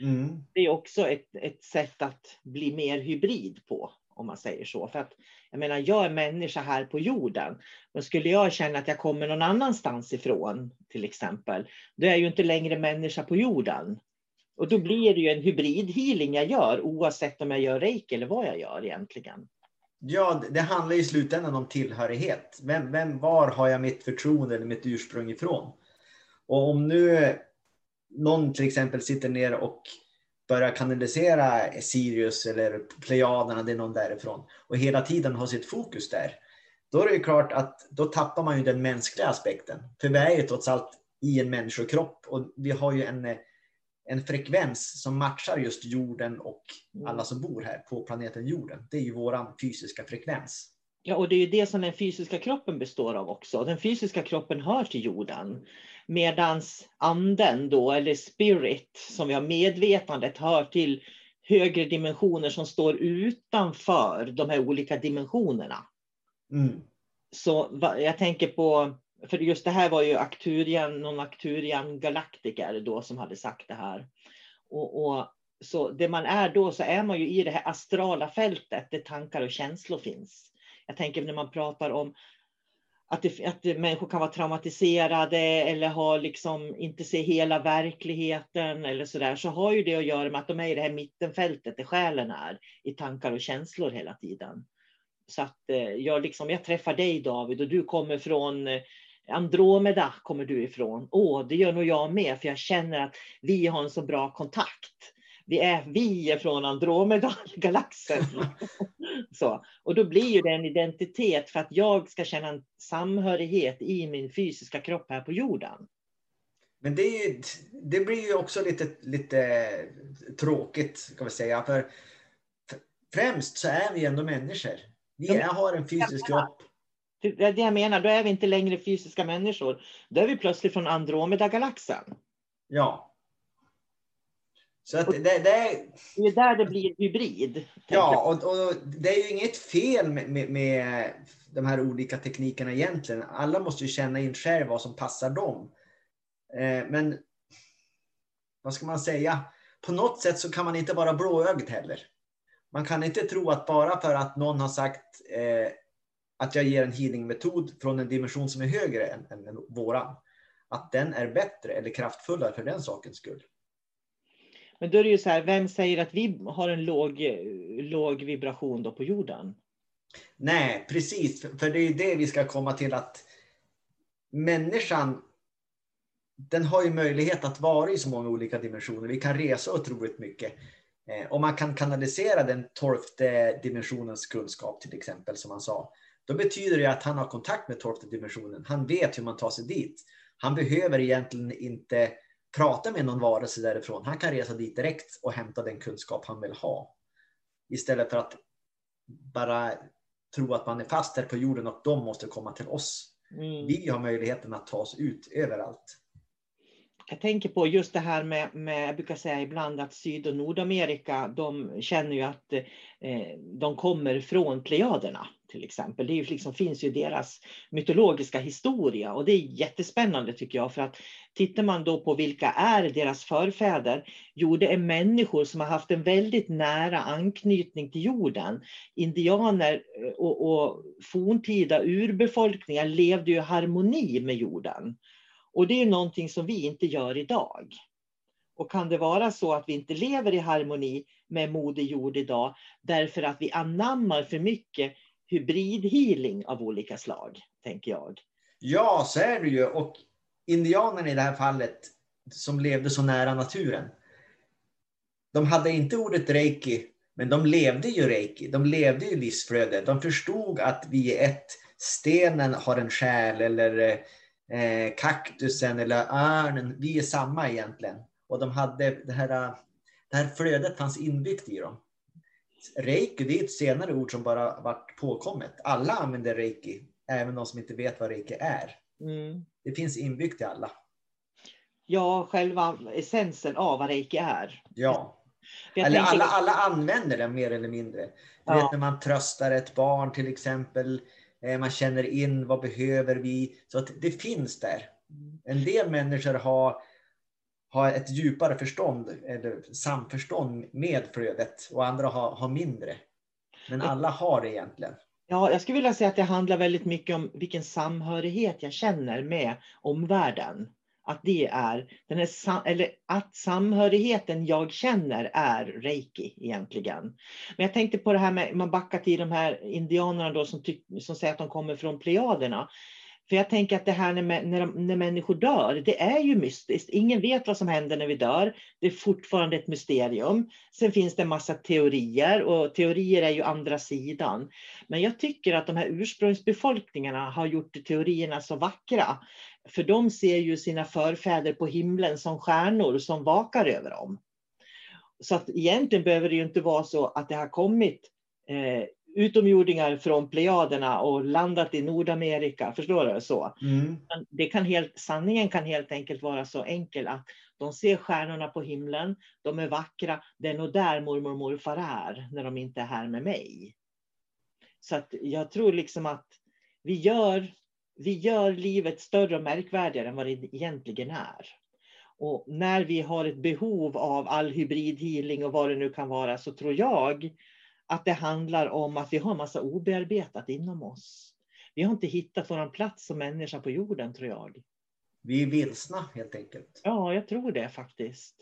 Mm. 0.00 0.44
Det 0.52 0.60
är 0.60 0.68
också 0.68 1.08
ett, 1.08 1.36
ett 1.42 1.64
sätt 1.64 2.02
att 2.02 2.38
bli 2.42 2.72
mer 2.72 2.98
hybrid 2.98 3.60
på, 3.68 3.90
om 4.14 4.26
man 4.26 4.36
säger 4.36 4.64
så. 4.64 4.88
För 4.88 4.98
att, 4.98 5.12
jag 5.50 5.58
menar, 5.58 5.82
jag 5.86 6.04
är 6.04 6.10
människa 6.10 6.60
här 6.60 6.84
på 6.84 6.98
jorden. 7.00 7.58
Men 7.94 8.02
skulle 8.02 8.28
jag 8.28 8.52
känna 8.52 8.78
att 8.78 8.88
jag 8.88 8.98
kommer 8.98 9.28
någon 9.28 9.42
annanstans 9.42 10.12
ifrån, 10.12 10.70
till 10.88 11.04
exempel, 11.04 11.66
då 11.96 12.06
är 12.06 12.10
jag 12.10 12.18
ju 12.18 12.26
inte 12.26 12.42
längre 12.42 12.78
människa 12.78 13.22
på 13.22 13.36
jorden. 13.36 13.98
Och 14.56 14.68
då 14.68 14.78
blir 14.78 15.14
det 15.14 15.20
ju 15.20 15.28
en 15.28 15.42
hybridhealing 15.42 16.34
jag 16.34 16.50
gör, 16.50 16.80
oavsett 16.80 17.40
om 17.40 17.50
jag 17.50 17.60
gör 17.60 17.80
reiki 17.80 18.14
eller 18.14 18.26
vad 18.26 18.46
jag 18.46 18.60
gör 18.60 18.84
egentligen. 18.84 19.48
Ja, 19.98 20.42
det 20.50 20.60
handlar 20.60 20.96
i 20.96 21.04
slutändan 21.04 21.54
om 21.54 21.68
tillhörighet. 21.68 22.60
Vem, 22.62 22.92
vem, 22.92 23.18
var 23.18 23.50
har 23.50 23.68
jag 23.68 23.80
mitt 23.80 24.04
förtroende 24.04 24.54
eller 24.54 24.66
mitt 24.66 24.86
ursprung 24.86 25.30
ifrån? 25.30 25.72
Och 26.46 26.70
om 26.70 26.88
nu 26.88 27.36
någon 28.10 28.52
till 28.52 28.66
exempel 28.66 29.02
sitter 29.02 29.28
ner 29.28 29.54
och 29.54 29.82
börjar 30.48 30.70
kanalisera 30.70 31.72
Sirius 31.80 32.46
eller 32.46 32.80
Plejaderna, 33.06 33.62
det 33.62 33.72
är 33.72 33.76
någon 33.76 33.92
därifrån, 33.92 34.44
och 34.66 34.76
hela 34.76 35.00
tiden 35.00 35.34
har 35.34 35.46
sitt 35.46 35.66
fokus 35.66 36.10
där, 36.10 36.32
då 36.92 37.02
är 37.02 37.08
det 37.08 37.18
klart 37.18 37.52
att 37.52 37.88
då 37.90 38.04
tappar 38.04 38.42
man 38.42 38.58
ju 38.58 38.64
den 38.64 38.82
mänskliga 38.82 39.28
aspekten. 39.28 39.78
För 40.00 40.08
vi 40.08 40.18
är 40.18 40.36
ju 40.36 40.42
trots 40.42 40.68
allt 40.68 40.90
i 41.22 41.40
en 41.40 41.50
människokropp 41.50 42.26
och 42.26 42.52
vi 42.56 42.70
har 42.70 42.92
ju 42.92 43.04
en, 43.04 43.36
en 44.06 44.26
frekvens 44.26 45.02
som 45.02 45.18
matchar 45.18 45.58
just 45.58 45.84
jorden 45.84 46.40
och 46.40 46.62
alla 47.06 47.24
som 47.24 47.40
bor 47.40 47.62
här 47.62 47.78
på 47.78 48.02
planeten 48.02 48.46
jorden. 48.46 48.86
Det 48.90 48.96
är 48.96 49.02
ju 49.02 49.14
våran 49.14 49.54
fysiska 49.60 50.04
frekvens. 50.04 50.72
Ja, 51.02 51.16
och 51.16 51.28
det 51.28 51.34
är 51.34 51.40
ju 51.40 51.46
det 51.46 51.66
som 51.66 51.80
den 51.80 51.92
fysiska 51.92 52.38
kroppen 52.38 52.78
består 52.78 53.14
av 53.14 53.28
också. 53.28 53.64
Den 53.64 53.78
fysiska 53.78 54.22
kroppen 54.22 54.60
hör 54.60 54.84
till 54.84 55.04
jorden. 55.04 55.66
Medans 56.06 56.88
anden 56.98 57.68
då, 57.68 57.92
eller 57.92 58.14
spirit, 58.14 58.90
som 59.10 59.28
vi 59.28 59.34
har 59.34 59.40
medvetandet, 59.40 60.38
hör 60.38 60.64
till 60.64 61.02
högre 61.42 61.84
dimensioner 61.84 62.50
som 62.50 62.66
står 62.66 62.96
utanför 62.96 64.32
de 64.36 64.50
här 64.50 64.58
olika 64.58 64.96
dimensionerna. 64.96 65.86
Mm. 66.52 66.80
Så 67.36 67.80
jag 67.98 68.18
tänker 68.18 68.46
på, 68.46 68.98
för 69.28 69.38
just 69.38 69.64
det 69.64 69.70
här 69.70 69.90
var 69.90 70.02
ju 70.02 70.14
Acturian, 70.14 71.00
någon 71.00 71.20
Acturian 71.20 72.00
galaktiker 72.00 72.80
då 72.80 73.02
som 73.02 73.18
hade 73.18 73.36
sagt 73.36 73.68
det 73.68 73.74
här. 73.74 74.06
Och, 74.70 75.06
och, 75.06 75.26
så 75.64 75.90
det 75.90 76.08
man 76.08 76.26
är 76.26 76.48
då 76.48 76.72
så 76.72 76.82
är 76.82 77.02
man 77.02 77.20
ju 77.20 77.28
i 77.28 77.42
det 77.42 77.50
här 77.50 77.68
astrala 77.68 78.28
fältet 78.28 78.90
där 78.90 78.98
tankar 78.98 79.42
och 79.42 79.50
känslor 79.50 79.98
finns. 79.98 80.52
Jag 80.86 80.96
tänker 80.96 81.22
när 81.22 81.34
man 81.34 81.50
pratar 81.50 81.90
om 81.90 82.14
att, 83.08 83.22
det, 83.22 83.44
att 83.44 83.64
människor 83.64 84.08
kan 84.08 84.20
vara 84.20 84.30
traumatiserade 84.30 85.38
eller 85.38 85.88
har 85.88 86.18
liksom 86.18 86.76
inte 86.76 87.04
se 87.04 87.22
hela 87.22 87.58
verkligheten 87.58 88.84
eller 88.84 89.04
så 89.04 89.18
där, 89.18 89.36
så 89.36 89.48
har 89.48 89.72
ju 89.72 89.82
det 89.82 89.94
att 89.94 90.04
göra 90.04 90.30
med 90.30 90.40
att 90.40 90.48
de 90.48 90.60
är 90.60 90.68
i 90.68 90.74
det 90.74 90.82
här 90.82 90.92
mittenfältet 90.92 91.76
där 91.76 91.84
själen 91.84 92.30
är, 92.30 92.58
i 92.82 92.92
tankar 92.92 93.32
och 93.32 93.40
känslor 93.40 93.90
hela 93.90 94.14
tiden. 94.14 94.66
Så 95.26 95.42
att 95.42 95.70
eh, 95.70 95.90
jag, 95.90 96.22
liksom, 96.22 96.50
jag 96.50 96.64
träffar 96.64 96.94
dig 96.94 97.20
David 97.20 97.60
och 97.60 97.68
du 97.68 97.82
kommer 97.84 98.18
från 98.18 98.66
eh, 98.66 98.80
Andromeda 99.28 100.14
kommer 100.22 100.44
du 100.44 100.62
ifrån. 100.62 101.08
Åh, 101.10 101.46
det 101.46 101.56
gör 101.56 101.72
nog 101.72 101.84
jag 101.84 102.14
med, 102.14 102.40
för 102.40 102.48
jag 102.48 102.58
känner 102.58 103.00
att 103.00 103.16
vi 103.42 103.66
har 103.66 103.84
en 103.84 103.90
så 103.90 104.02
bra 104.02 104.32
kontakt 104.32 105.12
vi 105.46 105.58
är, 105.58 105.84
vi 105.94 106.30
är 106.30 106.38
från 106.38 106.64
Andromeda-galaxen. 106.64 108.24
så. 109.30 109.64
Och 109.82 109.94
då 109.94 110.04
blir 110.04 110.28
ju 110.28 110.40
det 110.40 110.50
en 110.50 110.64
identitet 110.64 111.50
för 111.50 111.60
att 111.60 111.68
jag 111.70 112.08
ska 112.08 112.24
känna 112.24 112.48
en 112.48 112.64
samhörighet 112.78 113.82
i 113.82 114.06
min 114.06 114.32
fysiska 114.32 114.80
kropp 114.80 115.06
här 115.08 115.20
på 115.20 115.32
jorden. 115.32 115.86
Men 116.80 116.94
det, 116.94 117.02
ju, 117.02 117.42
det 117.72 118.00
blir 118.00 118.26
ju 118.26 118.34
också 118.34 118.64
lite, 118.64 118.88
lite 119.00 119.70
tråkigt, 120.40 121.14
kan 121.18 121.24
vi 121.24 121.30
säga. 121.30 121.62
För 121.62 121.90
främst 123.14 123.58
så 123.58 123.68
är 123.68 123.94
vi 123.94 124.04
ändå 124.04 124.22
människor. 124.22 124.76
Vi 125.16 125.28
är, 125.28 125.42
har 125.42 125.72
en 125.72 125.88
fysisk 125.88 126.26
kropp. 126.26 126.62
Det 127.20 127.28
är 127.28 127.52
det 127.52 127.62
jag 127.62 127.74
menar, 127.74 128.00
då 128.00 128.08
är 128.08 128.22
vi 128.22 128.30
inte 128.30 128.46
längre 128.46 128.78
fysiska 128.78 129.24
människor. 129.24 129.82
Då 130.08 130.20
är 130.20 130.26
vi 130.26 130.36
plötsligt 130.36 130.72
från 130.72 130.86
Andromeda-galaxen. 130.86 132.04
Ja, 132.68 133.16
så 134.88 134.98
att 134.98 135.06
det, 135.06 135.18
det, 135.18 135.50
är... 135.50 135.86
det 136.16 136.22
är 136.22 136.34
där 136.34 136.56
det 136.56 136.66
blir 136.66 136.94
hybrid. 136.98 137.68
Ja, 137.86 138.22
och, 138.26 138.32
och, 138.32 138.74
det 138.84 139.08
är 139.08 139.16
ju 139.16 139.36
inget 139.36 139.56
fel 139.56 140.12
med, 140.12 140.30
med, 140.30 140.50
med, 140.50 141.12
de 141.54 141.66
här 141.66 141.80
olika 141.80 142.18
teknikerna 142.18 142.72
egentligen. 142.72 143.22
Alla 143.22 143.58
måste 143.58 143.84
ju 143.84 143.88
känna 143.88 144.20
in 144.20 144.34
själv 144.34 144.66
vad 144.66 144.82
som 144.82 144.96
passar 144.96 145.30
dem. 145.30 145.72
Eh, 146.54 146.84
men 146.88 147.18
vad 148.62 148.74
ska 148.74 148.86
man 148.86 149.00
säga? 149.00 149.44
På 149.86 149.92
något 149.92 150.22
sätt 150.22 150.38
så 150.38 150.50
kan 150.50 150.64
man 150.64 150.76
inte 150.76 150.92
vara 150.92 151.14
blåögd 151.14 151.70
heller. 151.70 152.00
Man 152.72 152.84
kan 152.84 153.02
inte 153.02 153.20
tro 153.20 153.50
att 153.50 153.66
bara 153.66 154.00
för 154.00 154.14
att 154.14 154.36
någon 154.36 154.60
har 154.60 154.68
sagt 154.68 155.20
eh, 155.30 155.72
att 156.36 156.54
jag 156.54 156.64
ger 156.64 156.82
en 156.82 156.92
healingmetod 156.92 157.72
från 157.82 157.98
en 157.98 158.08
dimension 158.08 158.48
som 158.48 158.62
är 158.62 158.66
högre 158.66 159.06
än, 159.06 159.26
än 159.30 159.58
våran, 159.68 160.16
att 160.68 160.92
den 160.92 161.14
är 161.14 161.26
bättre 161.32 161.72
eller 161.72 161.94
kraftfullare 161.94 162.52
för 162.52 162.64
den 162.64 162.82
sakens 162.82 163.16
skull. 163.16 163.42
Men 164.80 164.90
då 164.90 164.98
är 164.98 165.04
det 165.04 165.10
ju 165.10 165.18
så 165.18 165.28
här, 165.28 165.42
vem 165.42 165.68
säger 165.68 166.02
att 166.02 166.14
vi 166.14 166.40
har 166.46 166.68
en 166.68 166.84
låg, 166.84 167.20
låg 167.80 168.22
vibration 168.22 168.82
då 168.82 168.92
på 168.92 169.04
jorden? 169.04 169.54
Nej, 170.36 170.86
precis. 170.88 171.42
För 171.42 171.70
det 171.70 171.78
är 171.78 171.88
ju 171.88 171.94
det 171.94 172.14
vi 172.14 172.26
ska 172.26 172.46
komma 172.46 172.72
till 172.72 172.94
att 172.94 173.24
människan 174.30 175.22
den 176.36 176.64
har 176.64 176.84
ju 176.84 176.90
möjlighet 176.90 177.44
att 177.44 177.60
vara 177.60 177.90
i 177.90 177.98
så 177.98 178.08
många 178.08 178.28
olika 178.28 178.58
dimensioner. 178.58 179.08
Vi 179.08 179.20
kan 179.20 179.38
resa 179.38 179.72
otroligt 179.72 180.18
mycket. 180.18 180.52
Eh, 181.08 181.32
om 181.32 181.40
man 181.40 181.56
kan 181.56 181.74
kanalisera 181.74 182.42
den 182.42 182.66
tolfte 182.74 183.60
dimensionens 183.62 184.26
kunskap 184.26 184.80
till 184.80 184.94
exempel, 184.94 185.36
som 185.36 185.50
han 185.50 185.60
sa, 185.60 185.92
då 186.26 186.34
betyder 186.34 186.78
det 186.78 186.86
att 186.86 187.02
han 187.02 187.18
har 187.18 187.26
kontakt 187.26 187.68
med 187.68 187.80
tolfte 187.80 188.06
dimensionen. 188.06 188.64
Han 188.68 188.86
vet 188.86 189.18
hur 189.18 189.22
man 189.22 189.36
tar 189.36 189.50
sig 189.50 189.64
dit. 189.64 190.04
Han 190.36 190.54
behöver 190.54 190.98
egentligen 190.98 191.52
inte 191.52 192.12
prata 192.56 192.90
med 192.92 193.04
någon 193.04 193.20
varelse 193.20 193.60
därifrån. 193.60 194.06
Han 194.06 194.18
kan 194.18 194.30
resa 194.30 194.54
dit 194.54 194.76
direkt 194.76 195.20
och 195.22 195.32
hämta 195.32 195.62
den 195.62 195.80
kunskap 195.80 196.24
han 196.24 196.40
vill 196.40 196.52
ha. 196.52 196.96
Istället 197.68 198.10
för 198.10 198.16
att 198.16 198.36
bara 199.06 199.72
tro 200.36 200.54
att 200.54 200.66
man 200.66 200.80
är 200.80 200.84
fast 200.84 201.16
här 201.16 201.24
på 201.24 201.36
jorden 201.36 201.66
och 201.66 201.80
de 201.84 202.04
måste 202.04 202.26
komma 202.26 202.52
till 202.52 202.68
oss. 202.68 203.12
Mm. 203.30 203.66
Vi 203.66 203.88
har 203.88 203.98
möjligheten 203.98 204.54
att 204.54 204.66
ta 204.66 204.76
oss 204.76 204.96
ut 204.98 205.28
överallt 205.32 205.98
jag 207.08 207.20
tänker 207.20 207.48
på 207.48 207.66
just 207.66 207.92
det 207.92 208.00
här 208.00 208.24
med, 208.24 208.54
med, 208.54 208.88
jag 208.88 208.96
brukar 208.96 209.14
säga 209.14 209.42
ibland 209.42 209.80
att 209.80 209.92
Syd 209.92 210.26
och 210.26 210.36
Nordamerika, 210.36 211.28
de 211.28 211.82
känner 211.82 212.16
ju 212.16 212.22
att 212.22 212.52
eh, 213.00 213.38
de 213.60 213.76
kommer 213.76 214.20
från 214.20 214.62
Plejaderna 214.62 215.26
till 215.48 215.64
exempel. 215.64 216.06
Det 216.06 216.12
ju 216.12 216.24
liksom, 216.24 216.54
finns 216.54 216.84
ju 216.84 216.90
deras 216.90 217.40
mytologiska 217.70 218.38
historia 218.38 219.12
och 219.12 219.24
det 219.24 219.32
är 219.32 219.60
jättespännande 219.60 220.32
tycker 220.32 220.58
jag 220.58 220.72
för 220.74 220.82
att 220.82 220.96
tittar 221.34 221.62
man 221.62 221.84
då 221.84 222.00
på 222.00 222.14
vilka 222.14 222.50
är 222.50 222.90
deras 222.90 223.24
förfäder? 223.24 224.04
Jo, 224.34 224.56
det 224.56 224.72
är 224.72 224.78
människor 224.78 225.44
som 225.44 225.60
har 225.60 225.68
haft 225.68 225.90
en 225.90 226.02
väldigt 226.02 226.48
nära 226.48 226.98
anknytning 226.98 227.90
till 227.90 228.04
jorden. 228.04 228.60
Indianer 228.94 229.74
eh, 229.74 230.12
och, 230.12 230.52
och 230.52 230.82
forntida 231.02 231.82
urbefolkningar 231.82 232.84
levde 232.84 233.30
ju 233.30 233.36
i 233.36 233.40
harmoni 233.40 234.20
med 234.20 234.36
jorden. 234.36 234.96
Och 235.56 235.66
det 235.66 235.82
är 235.82 235.86
någonting 235.86 236.28
som 236.28 236.46
vi 236.46 236.66
inte 236.66 236.86
gör 236.86 237.16
idag. 237.16 237.72
Och 238.56 238.70
kan 238.70 238.88
det 238.88 238.98
vara 238.98 239.30
så 239.30 239.54
att 239.54 239.64
vi 239.66 239.72
inte 239.72 239.94
lever 239.94 240.34
i 240.34 240.38
harmoni 240.38 241.04
med 241.28 241.52
Moder 241.52 241.82
Jord 241.82 242.16
idag 242.16 242.54
därför 242.82 243.22
att 243.22 243.36
vi 243.40 243.52
anammar 243.52 244.22
för 244.22 244.38
mycket 244.38 244.92
hybridhealing 245.26 246.46
av 246.46 246.62
olika 246.62 246.98
slag, 246.98 247.40
tänker 247.64 247.90
jag. 247.90 248.20
Ja, 248.58 249.04
så 249.06 249.20
är 249.20 249.40
det 249.40 249.48
ju. 249.48 249.66
Och 249.66 249.96
indianerna 250.46 251.10
i 251.10 251.14
det 251.14 251.20
här 251.20 251.36
fallet 251.36 251.78
som 252.32 252.60
levde 252.60 252.90
så 252.90 253.02
nära 253.02 253.34
naturen. 253.34 253.88
De 255.32 255.46
hade 255.46 255.70
inte 255.70 255.96
ordet 255.96 256.30
reiki, 256.30 256.86
men 257.14 257.28
de 257.28 257.46
levde 257.46 257.88
ju 257.88 258.08
reiki. 258.08 258.48
De 258.48 258.64
levde 258.66 259.06
ju 259.06 259.16
livsflöde. 259.16 259.80
De 259.80 260.00
förstod 260.00 260.60
att 260.60 260.86
vi 260.90 261.16
är 261.16 261.28
ett. 261.28 261.46
Stenen 261.78 262.54
har 262.54 262.76
en 262.76 262.90
själ 262.90 263.40
eller 263.40 263.78
eh, 263.78 263.96
eh, 264.52 264.94
kaktusen 264.96 265.78
eller 265.78 266.06
örnen, 266.10 266.76
vi 266.78 266.98
är 266.98 267.02
samma 267.02 267.48
egentligen. 267.48 267.96
Och 268.28 268.38
de 268.38 268.50
hade 268.50 268.90
det 268.90 269.12
här, 269.12 269.28
det 270.10 270.16
här 270.16 270.28
flödet 270.28 270.78
fanns 270.78 270.98
inbyggt 270.98 271.48
i 271.48 271.58
dem. 271.58 271.76
Reiki, 272.76 273.24
det 273.24 273.40
är 273.40 273.44
ett 273.44 273.50
senare 273.50 273.94
ord 273.94 274.10
som 274.10 274.22
bara 274.22 274.60
varit 274.60 274.96
påkommet. 275.00 275.60
Alla 275.64 275.92
använder 275.92 276.34
reiki, 276.34 276.82
även 277.12 277.34
de 277.34 277.46
som 277.46 277.58
inte 277.58 277.74
vet 277.74 278.00
vad 278.00 278.08
reiki 278.08 278.34
är. 278.34 278.70
Mm. 279.00 279.44
Det 279.64 279.72
finns 279.72 279.96
inbyggt 279.96 280.40
i 280.40 280.44
alla. 280.44 280.70
Ja, 281.86 282.28
själva 282.30 282.78
essensen 282.94 283.56
av 283.56 283.78
vad 283.78 283.88
reiki 283.88 284.16
är. 284.16 284.62
Ja. 284.74 285.22
Eller 285.74 285.84
tänker... 285.84 286.12
alla, 286.12 286.24
alla 286.24 286.52
använder 286.52 287.18
den 287.18 287.34
mer 287.34 287.50
eller 287.50 287.68
mindre. 287.68 288.02
Du 288.02 288.10
ja. 288.44 288.54
vet 288.54 288.72
när 288.72 288.78
man 288.78 289.00
tröstar 289.00 289.50
ett 289.50 289.74
barn 289.74 290.12
till 290.12 290.26
exempel. 290.28 291.00
Eh, 291.46 291.58
man 291.58 291.70
känner 291.70 292.04
in 292.04 292.46
vad 292.46 292.60
behöver 292.60 293.16
vi. 293.16 293.54
Så 293.68 293.78
att 293.78 293.90
det 294.00 294.10
finns 294.10 294.60
där. 294.60 294.82
En 295.44 295.64
del 295.64 295.90
människor 295.90 296.34
har, 296.34 296.76
har 297.70 297.92
ett 297.92 298.10
djupare 298.10 298.58
förstånd 298.58 299.08
eller 299.26 299.72
samförstånd 299.72 300.64
med 300.72 301.02
flödet 301.14 301.68
och 301.72 301.86
andra 301.86 302.06
har, 302.06 302.30
har 302.30 302.48
mindre. 302.48 302.94
Men 303.70 303.82
alla 303.82 304.10
har 304.10 304.40
det 304.40 304.48
egentligen. 304.48 304.94
Ja, 305.28 305.50
jag 305.50 305.60
skulle 305.60 305.76
vilja 305.76 305.94
säga 305.94 306.08
att 306.08 306.16
det 306.16 306.22
handlar 306.22 306.56
väldigt 306.56 306.84
mycket 306.84 307.16
om 307.16 307.30
vilken 307.34 307.62
samhörighet 307.62 308.56
jag 308.60 308.72
känner 308.72 309.22
med 309.22 309.56
omvärlden 309.82 310.68
att 311.06 311.20
det 311.22 311.46
är, 311.52 311.86
den 312.08 312.18
är 312.18 312.28
eller 312.66 312.88
att 313.08 313.36
samhörigheten 313.36 314.46
jag 314.46 314.72
känner 314.72 315.30
är 315.32 315.64
reiki 315.64 316.34
egentligen. 316.40 317.02
Men 317.56 317.64
jag 317.66 317.72
tänkte 317.72 317.98
på 317.98 318.12
det 318.12 318.18
här 318.18 318.32
med, 318.32 318.56
man 318.56 318.70
backar 318.70 318.98
till 318.98 319.20
de 319.20 319.32
här 319.32 319.72
indianerna 319.72 320.30
då 320.30 320.44
som, 320.44 320.62
tyck, 320.62 320.84
som 321.00 321.16
säger 321.16 321.32
att 321.32 321.38
de 321.38 321.48
kommer 321.48 321.76
från 321.76 321.98
plejaderna. 321.98 322.68
För 323.28 323.36
jag 323.36 323.50
tänker 323.50 323.76
att 323.76 323.84
det 323.84 323.92
här 323.92 324.12
när, 324.12 324.22
när, 324.22 324.66
när 324.66 324.96
människor 324.96 325.34
dör, 325.34 325.82
det 325.84 326.00
är 326.00 326.20
ju 326.20 326.36
mystiskt. 326.36 326.90
Ingen 326.90 327.20
vet 327.20 327.46
vad 327.46 327.56
som 327.56 327.68
händer 327.68 327.96
när 327.96 328.06
vi 328.06 328.14
dör. 328.14 328.54
Det 328.80 328.86
är 328.86 328.90
fortfarande 328.90 329.56
ett 329.56 329.68
mysterium. 329.68 330.48
Sen 330.72 330.92
finns 330.92 331.16
det 331.16 331.22
en 331.22 331.28
massa 331.28 331.54
teorier 331.54 332.42
och 332.42 332.74
teorier 332.74 333.22
är 333.22 333.30
ju 333.30 333.42
andra 333.42 333.78
sidan. 333.78 334.48
Men 334.88 335.00
jag 335.00 335.18
tycker 335.18 335.54
att 335.54 335.66
de 335.66 335.76
här 335.76 335.86
ursprungsbefolkningarna 335.86 337.30
har 337.30 337.46
gjort 337.46 337.84
teorierna 337.84 338.40
så 338.40 338.56
vackra. 338.56 339.18
För 339.68 339.82
de 339.82 340.10
ser 340.10 340.36
ju 340.36 340.56
sina 340.56 340.84
förfäder 340.84 341.52
på 341.52 341.66
himlen 341.66 342.18
som 342.18 342.38
stjärnor 342.38 342.98
som 342.98 343.24
vakar 343.24 343.66
över 343.66 343.90
dem. 343.90 344.18
Så 345.20 345.34
att 345.34 345.48
egentligen 345.48 346.04
behöver 346.04 346.28
det 346.28 346.34
ju 346.34 346.42
inte 346.42 346.60
vara 346.60 346.84
så 346.84 347.06
att 347.06 347.28
det 347.28 347.34
har 347.34 347.48
kommit 347.48 348.10
eh, 348.48 348.84
utomjordingar 349.16 349.96
från 349.96 350.30
Plejaderna 350.30 351.00
och 351.00 351.24
landat 351.24 351.74
i 351.74 351.82
Nordamerika. 351.82 352.72
Förstår 352.72 353.14
du? 353.14 353.20
Så. 353.20 353.54
Mm. 353.62 353.96
Det 354.30 354.46
kan 354.46 354.64
helt, 354.64 354.98
sanningen 354.98 355.48
kan 355.48 355.64
helt 355.64 355.92
enkelt 355.92 356.22
vara 356.22 356.44
så 356.44 356.62
enkel 356.64 357.08
att 357.08 357.26
de 357.58 357.72
ser 357.72 357.96
stjärnorna 357.96 358.48
på 358.48 358.62
himlen, 358.62 359.16
de 359.42 359.58
är 359.58 359.68
vackra, 359.68 360.22
det 360.38 360.48
är 360.48 360.58
nog 360.58 360.72
där 360.72 361.00
mormor 361.00 361.30
och 361.30 361.38
morfar 361.38 361.76
är 361.76 362.28
när 362.32 362.44
de 362.44 362.56
inte 362.56 362.80
är 362.80 362.86
här 362.86 363.08
med 363.08 363.22
mig. 363.22 363.74
Så 364.80 364.96
att 364.96 365.14
jag 365.22 365.50
tror 365.50 365.72
liksom 365.72 366.06
att 366.06 366.26
vi 366.82 366.94
gör 366.94 367.52
vi 367.96 368.12
gör 368.12 368.52
livet 368.52 369.00
större 369.00 369.36
och 369.36 369.42
märkvärdigare 369.42 370.08
än 370.08 370.16
vad 370.16 370.26
det 370.26 370.54
egentligen 370.54 371.10
är. 371.10 371.46
Och 372.18 372.44
när 372.46 372.84
vi 372.84 373.00
har 373.00 373.24
ett 373.24 373.42
behov 373.42 373.96
av 373.96 374.28
all 374.28 374.50
hybridhealing 374.50 375.44
och 375.44 375.52
vad 375.52 375.70
det 375.70 375.76
nu 375.76 375.90
kan 375.90 376.08
vara 376.08 376.38
så 376.38 376.52
tror 376.52 376.74
jag 376.74 377.30
att 377.86 378.04
det 378.04 378.12
handlar 378.12 378.66
om 378.66 378.96
att 378.96 379.12
vi 379.12 379.18
har 379.18 379.30
en 379.30 379.36
massa 379.36 379.60
obearbetat 379.60 380.48
inom 380.48 380.82
oss. 380.82 381.32
Vi 381.74 381.82
har 381.82 381.92
inte 381.92 382.06
hittat 382.06 382.50
vår 382.50 382.70
plats 382.70 383.06
som 383.06 383.18
människa 383.18 383.60
på 383.60 383.70
jorden 383.70 384.14
tror 384.14 384.28
jag. 384.28 384.62
Vi 385.22 385.42
är 385.42 385.46
vilsna 385.46 386.10
helt 386.14 386.34
enkelt. 386.34 386.80
Ja, 386.84 387.14
jag 387.14 387.28
tror 387.28 387.52
det 387.52 387.68
faktiskt. 387.68 388.34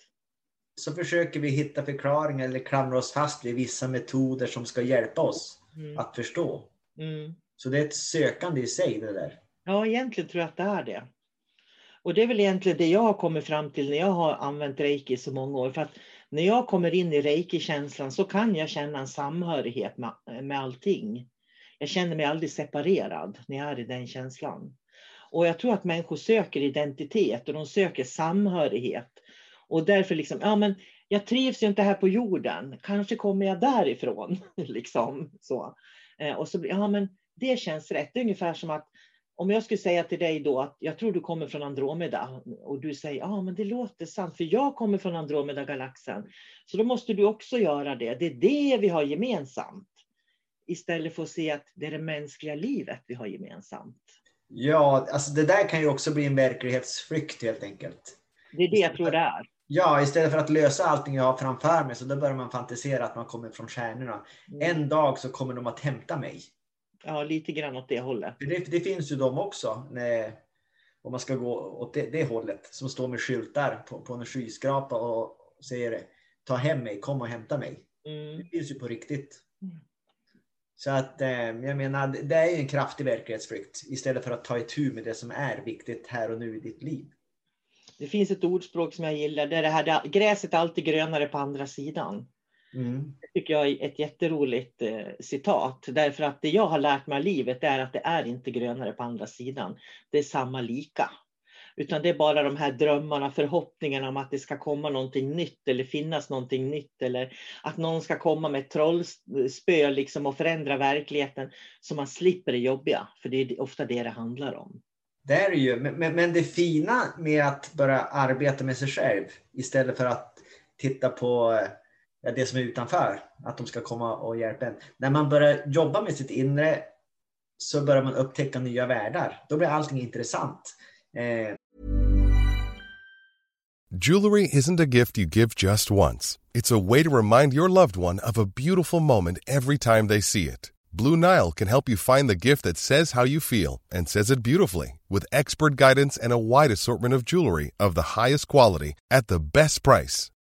Så 0.76 0.92
försöker 0.92 1.40
vi 1.40 1.48
hitta 1.48 1.84
förklaringar 1.84 2.44
eller 2.44 2.58
klamra 2.58 2.98
oss 2.98 3.12
fast 3.12 3.44
vid 3.44 3.54
vissa 3.54 3.88
metoder 3.88 4.46
som 4.46 4.66
ska 4.66 4.82
hjälpa 4.82 5.22
oss 5.22 5.60
mm. 5.76 5.98
att 5.98 6.16
förstå. 6.16 6.68
Mm. 6.98 7.34
Så 7.56 7.68
det 7.68 7.78
är 7.78 7.84
ett 7.84 7.96
sökande 7.96 8.60
i 8.60 8.66
sig 8.66 9.00
det 9.00 9.12
där. 9.12 9.43
Ja, 9.64 9.86
egentligen 9.86 10.28
tror 10.28 10.40
jag 10.40 10.48
att 10.48 10.56
det 10.56 10.62
är 10.62 10.84
det. 10.84 11.02
Och 12.02 12.14
det 12.14 12.22
är 12.22 12.26
väl 12.26 12.40
egentligen 12.40 12.78
det 12.78 12.86
jag 12.86 13.00
har 13.00 13.14
kommit 13.14 13.44
fram 13.44 13.70
till 13.72 13.90
när 13.90 13.96
jag 13.96 14.10
har 14.10 14.34
använt 14.34 14.80
reiki 14.80 15.16
så 15.16 15.32
många 15.32 15.58
år. 15.58 15.70
För 15.70 15.82
att 15.82 15.98
när 16.28 16.42
jag 16.42 16.66
kommer 16.66 16.94
in 16.94 17.12
i 17.12 17.20
reiki-känslan 17.20 18.12
så 18.12 18.24
kan 18.24 18.54
jag 18.54 18.68
känna 18.68 18.98
en 18.98 19.08
samhörighet 19.08 19.98
med, 19.98 20.14
med 20.42 20.60
allting. 20.60 21.28
Jag 21.78 21.88
känner 21.88 22.16
mig 22.16 22.26
aldrig 22.26 22.50
separerad 22.50 23.38
när 23.48 23.56
jag 23.56 23.70
är 23.70 23.78
i 23.78 23.84
den 23.84 24.06
känslan. 24.06 24.76
Och 25.30 25.46
jag 25.46 25.58
tror 25.58 25.74
att 25.74 25.84
människor 25.84 26.16
söker 26.16 26.60
identitet 26.60 27.48
och 27.48 27.54
de 27.54 27.66
söker 27.66 28.04
samhörighet. 28.04 29.10
Och 29.68 29.84
därför 29.84 30.14
liksom, 30.14 30.38
ja 30.40 30.56
men 30.56 30.74
jag 31.08 31.26
trivs 31.26 31.62
ju 31.62 31.66
inte 31.66 31.82
här 31.82 31.94
på 31.94 32.08
jorden, 32.08 32.78
kanske 32.82 33.16
kommer 33.16 33.46
jag 33.46 33.60
därifrån. 33.60 34.38
liksom, 34.56 35.30
så. 35.40 35.74
Eh, 36.18 36.34
och 36.34 36.48
så, 36.48 36.64
ja 36.64 36.88
men 36.88 37.08
det 37.34 37.56
känns 37.56 37.90
rätt. 37.90 38.10
Det 38.14 38.20
är 38.20 38.24
ungefär 38.24 38.54
som 38.54 38.70
att 38.70 38.88
om 39.36 39.50
jag 39.50 39.62
skulle 39.62 39.78
säga 39.78 40.04
till 40.04 40.18
dig 40.18 40.40
då 40.40 40.60
att 40.60 40.76
jag 40.78 40.98
tror 40.98 41.12
du 41.12 41.20
kommer 41.20 41.46
från 41.46 41.62
Andromeda 41.62 42.42
och 42.62 42.80
du 42.80 42.94
säger 42.94 43.20
ja 43.20 43.26
ah, 43.26 43.42
men 43.42 43.54
det 43.54 43.64
låter 43.64 44.06
sant 44.06 44.36
för 44.36 44.44
jag 44.44 44.74
kommer 44.74 44.98
från 44.98 45.16
Andromeda-galaxen. 45.16 46.24
Så 46.66 46.76
då 46.76 46.84
måste 46.84 47.14
du 47.14 47.24
också 47.24 47.58
göra 47.58 47.94
det. 47.94 48.14
Det 48.14 48.26
är 48.26 48.34
det 48.34 48.78
vi 48.80 48.88
har 48.88 49.02
gemensamt. 49.02 49.88
Istället 50.66 51.14
för 51.14 51.22
att 51.22 51.28
se 51.28 51.50
att 51.50 51.64
det 51.74 51.86
är 51.86 51.90
det 51.90 51.98
mänskliga 51.98 52.54
livet 52.54 53.00
vi 53.06 53.14
har 53.14 53.26
gemensamt. 53.26 54.02
Ja, 54.48 55.06
alltså 55.12 55.30
det 55.30 55.46
där 55.46 55.68
kan 55.68 55.80
ju 55.80 55.88
också 55.88 56.14
bli 56.14 56.26
en 56.26 56.36
verklighetsflykt 56.36 57.42
helt 57.42 57.62
enkelt. 57.62 58.18
Det 58.56 58.64
är 58.64 58.70
det 58.70 58.76
jag 58.76 58.96
tror 58.96 59.10
det 59.10 59.18
är. 59.18 59.46
Ja, 59.66 60.02
istället 60.02 60.32
för 60.32 60.38
att 60.38 60.50
lösa 60.50 60.84
allting 60.84 61.14
jag 61.14 61.24
har 61.24 61.36
framför 61.36 61.84
mig 61.84 61.96
så 61.96 62.04
då 62.04 62.16
börjar 62.16 62.36
man 62.36 62.50
fantisera 62.50 63.04
att 63.04 63.16
man 63.16 63.26
kommer 63.26 63.50
från 63.50 63.68
stjärnorna. 63.68 64.26
Mm. 64.52 64.76
En 64.76 64.88
dag 64.88 65.18
så 65.18 65.28
kommer 65.28 65.54
de 65.54 65.66
att 65.66 65.80
hämta 65.80 66.18
mig. 66.18 66.42
Ja, 67.04 67.22
lite 67.22 67.52
grann 67.52 67.76
åt 67.76 67.88
det 67.88 68.00
hållet. 68.00 68.34
Det, 68.40 68.70
det 68.70 68.80
finns 68.80 69.12
ju 69.12 69.16
de 69.16 69.38
också. 69.38 69.88
När, 69.90 70.32
om 71.02 71.10
man 71.10 71.20
ska 71.20 71.34
gå 71.34 71.54
åt 71.54 71.94
det, 71.94 72.10
det 72.10 72.24
hållet. 72.24 72.74
Som 72.74 72.88
står 72.88 73.08
med 73.08 73.20
skyltar 73.20 73.76
på, 73.76 74.00
på 74.00 74.14
en 74.14 74.26
skyskrapa 74.26 74.96
och 74.96 75.36
säger 75.64 76.00
ta 76.44 76.54
hem 76.54 76.78
mig, 76.78 77.00
kom 77.00 77.20
och 77.20 77.28
hämta 77.28 77.58
mig. 77.58 77.80
Mm. 78.06 78.38
Det 78.38 78.44
finns 78.44 78.70
ju 78.70 78.74
på 78.74 78.88
riktigt. 78.88 79.40
Så 80.76 80.90
att 80.90 81.20
eh, 81.20 81.28
jag 81.30 81.76
menar, 81.76 82.08
det 82.08 82.34
är 82.34 82.50
ju 82.50 82.56
en 82.56 82.68
kraftig 82.68 83.04
verklighetsflykt 83.04 83.82
istället 83.90 84.24
för 84.24 84.30
att 84.30 84.44
ta 84.44 84.58
itu 84.58 84.92
med 84.92 85.04
det 85.04 85.14
som 85.14 85.30
är 85.30 85.62
viktigt 85.64 86.06
här 86.06 86.30
och 86.30 86.38
nu 86.38 86.56
i 86.56 86.60
ditt 86.60 86.82
liv. 86.82 87.06
Det 87.98 88.06
finns 88.06 88.30
ett 88.30 88.44
ordspråk 88.44 88.94
som 88.94 89.04
jag 89.04 89.16
gillar, 89.16 89.46
det 89.46 89.56
är 89.56 89.62
det 89.62 89.68
här 89.68 90.08
gräset 90.08 90.54
är 90.54 90.58
alltid 90.58 90.84
grönare 90.84 91.26
på 91.26 91.38
andra 91.38 91.66
sidan. 91.66 92.26
Mm. 92.74 93.14
Det 93.20 93.40
tycker 93.40 93.54
jag 93.54 93.68
är 93.68 93.86
ett 93.86 93.98
jätteroligt 93.98 94.82
eh, 94.82 95.06
citat. 95.20 95.84
Därför 95.88 96.24
att 96.24 96.42
det 96.42 96.50
jag 96.50 96.66
har 96.66 96.78
lärt 96.78 97.06
mig 97.06 97.16
av 97.18 97.24
livet 97.24 97.64
är 97.64 97.78
att 97.78 97.92
det 97.92 98.02
är 98.04 98.24
inte 98.26 98.50
grönare 98.50 98.92
på 98.92 99.02
andra 99.02 99.26
sidan. 99.26 99.76
Det 100.10 100.18
är 100.18 100.22
samma 100.22 100.60
lika. 100.60 101.10
Utan 101.76 102.02
det 102.02 102.08
är 102.08 102.14
bara 102.14 102.42
de 102.42 102.56
här 102.56 102.72
drömmarna, 102.72 103.30
förhoppningarna 103.30 104.08
om 104.08 104.16
att 104.16 104.30
det 104.30 104.38
ska 104.38 104.58
komma 104.58 104.90
någonting 104.90 105.30
nytt 105.30 105.68
eller 105.68 105.84
finnas 105.84 106.30
någonting 106.30 106.70
nytt 106.70 107.02
eller 107.02 107.36
att 107.62 107.76
någon 107.76 108.02
ska 108.02 108.18
komma 108.18 108.48
med 108.48 108.60
ett 108.60 108.70
trollspö 108.70 109.90
liksom 109.90 110.26
och 110.26 110.36
förändra 110.36 110.76
verkligheten 110.76 111.50
så 111.80 111.94
man 111.94 112.06
slipper 112.06 112.52
det 112.52 112.58
jobbiga. 112.58 113.08
För 113.22 113.28
det 113.28 113.36
är 113.36 113.60
ofta 113.60 113.84
det 113.84 114.02
det 114.02 114.10
handlar 114.10 114.54
om. 114.54 114.80
Det 115.22 115.34
är 115.34 115.50
det 115.50 115.56
ju, 115.56 115.76
men, 115.76 116.14
men 116.14 116.32
det 116.32 116.42
fina 116.42 117.02
med 117.18 117.44
att 117.46 117.72
börja 117.74 118.00
arbeta 118.00 118.64
med 118.64 118.76
sig 118.76 118.88
själv 118.88 119.24
istället 119.52 119.96
för 119.96 120.06
att 120.06 120.38
titta 120.76 121.08
på 121.08 121.60
ja, 121.60 121.68
det 122.32 122.46
som 122.46 122.58
är 122.58 122.62
utanför, 122.62 123.20
att 123.44 123.58
de 123.58 123.66
ska 123.66 123.80
komma 123.80 124.16
och 124.16 124.36
hjälpa 124.36 124.66
en. 124.66 124.74
När 124.96 125.10
man 125.10 125.28
börjar 125.28 125.62
jobba 125.66 126.02
med 126.02 126.14
sitt 126.16 126.30
inre 126.30 126.82
så 127.58 127.84
börjar 127.84 128.02
man 128.02 128.14
upptäcka 128.14 128.58
nya 128.58 128.86
världar. 128.86 129.44
Då 129.48 129.56
blir 129.56 129.68
allting 129.68 130.00
intressant. 130.00 130.76
Eh, 131.16 131.56
Jewelry 134.00 134.48
isn't 134.52 134.80
a 134.80 134.86
gift 134.86 135.18
you 135.18 135.26
give 135.26 135.54
just 135.54 135.88
once. 135.88 136.38
It's 136.52 136.72
a 136.72 136.78
way 136.78 137.04
to 137.04 137.10
remind 137.10 137.54
your 137.54 137.68
loved 137.68 137.96
one 137.96 138.18
of 138.18 138.36
a 138.36 138.46
beautiful 138.46 138.98
moment 138.98 139.38
every 139.46 139.78
time 139.78 140.08
they 140.08 140.20
see 140.20 140.48
it. 140.48 140.72
Blue 140.92 141.16
Nile 141.16 141.52
can 141.52 141.68
help 141.68 141.88
you 141.88 141.96
find 141.96 142.28
the 142.28 142.34
gift 142.34 142.62
that 142.64 142.76
says 142.76 143.12
how 143.12 143.24
you 143.24 143.40
feel 143.40 143.80
and 143.92 144.08
says 144.08 144.30
it 144.30 144.42
beautifully 144.42 145.00
with 145.08 145.26
expert 145.30 145.76
guidance 145.76 146.16
and 146.16 146.32
a 146.32 146.38
wide 146.38 146.70
assortment 146.70 147.14
of 147.14 147.24
jewelry 147.24 147.70
of 147.78 147.94
the 147.94 148.14
highest 148.16 148.48
quality 148.48 148.94
at 149.10 149.28
the 149.28 149.40
best 149.40 149.82
price. 149.82 150.30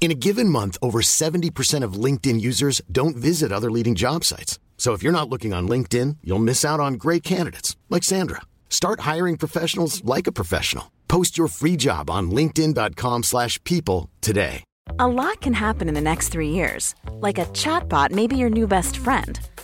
In 0.00 0.12
a 0.12 0.14
given 0.14 0.48
month, 0.48 0.76
over 0.80 1.00
70% 1.00 1.82
of 1.82 1.94
LinkedIn 1.94 2.40
users 2.40 2.80
don't 2.92 3.16
visit 3.16 3.50
other 3.50 3.70
leading 3.72 3.96
job 3.96 4.22
sites. 4.22 4.60
So 4.76 4.92
if 4.92 5.02
you're 5.02 5.10
not 5.10 5.28
looking 5.28 5.52
on 5.52 5.66
LinkedIn, 5.68 6.18
you'll 6.22 6.38
miss 6.38 6.64
out 6.64 6.78
on 6.78 6.94
great 6.94 7.24
candidates 7.24 7.76
like 7.90 8.04
Sandra. 8.04 8.42
Start 8.70 9.00
hiring 9.00 9.36
professionals 9.36 10.04
like 10.04 10.28
a 10.28 10.32
professional. 10.32 10.92
Post 11.08 11.36
your 11.36 11.48
free 11.48 11.76
job 11.76 12.08
on 12.08 12.30
linkedin.com/people 12.30 14.10
today. 14.20 14.62
A 14.98 15.08
lot 15.08 15.40
can 15.40 15.54
happen 15.54 15.88
in 15.88 15.94
the 15.94 16.00
next 16.00 16.28
three 16.28 16.50
years. 16.50 16.94
Like 17.20 17.38
a 17.38 17.46
chatbot 17.46 18.12
may 18.12 18.26
be 18.26 18.36
your 18.36 18.50
new 18.50 18.66
best 18.66 18.96
friend. 18.96 19.40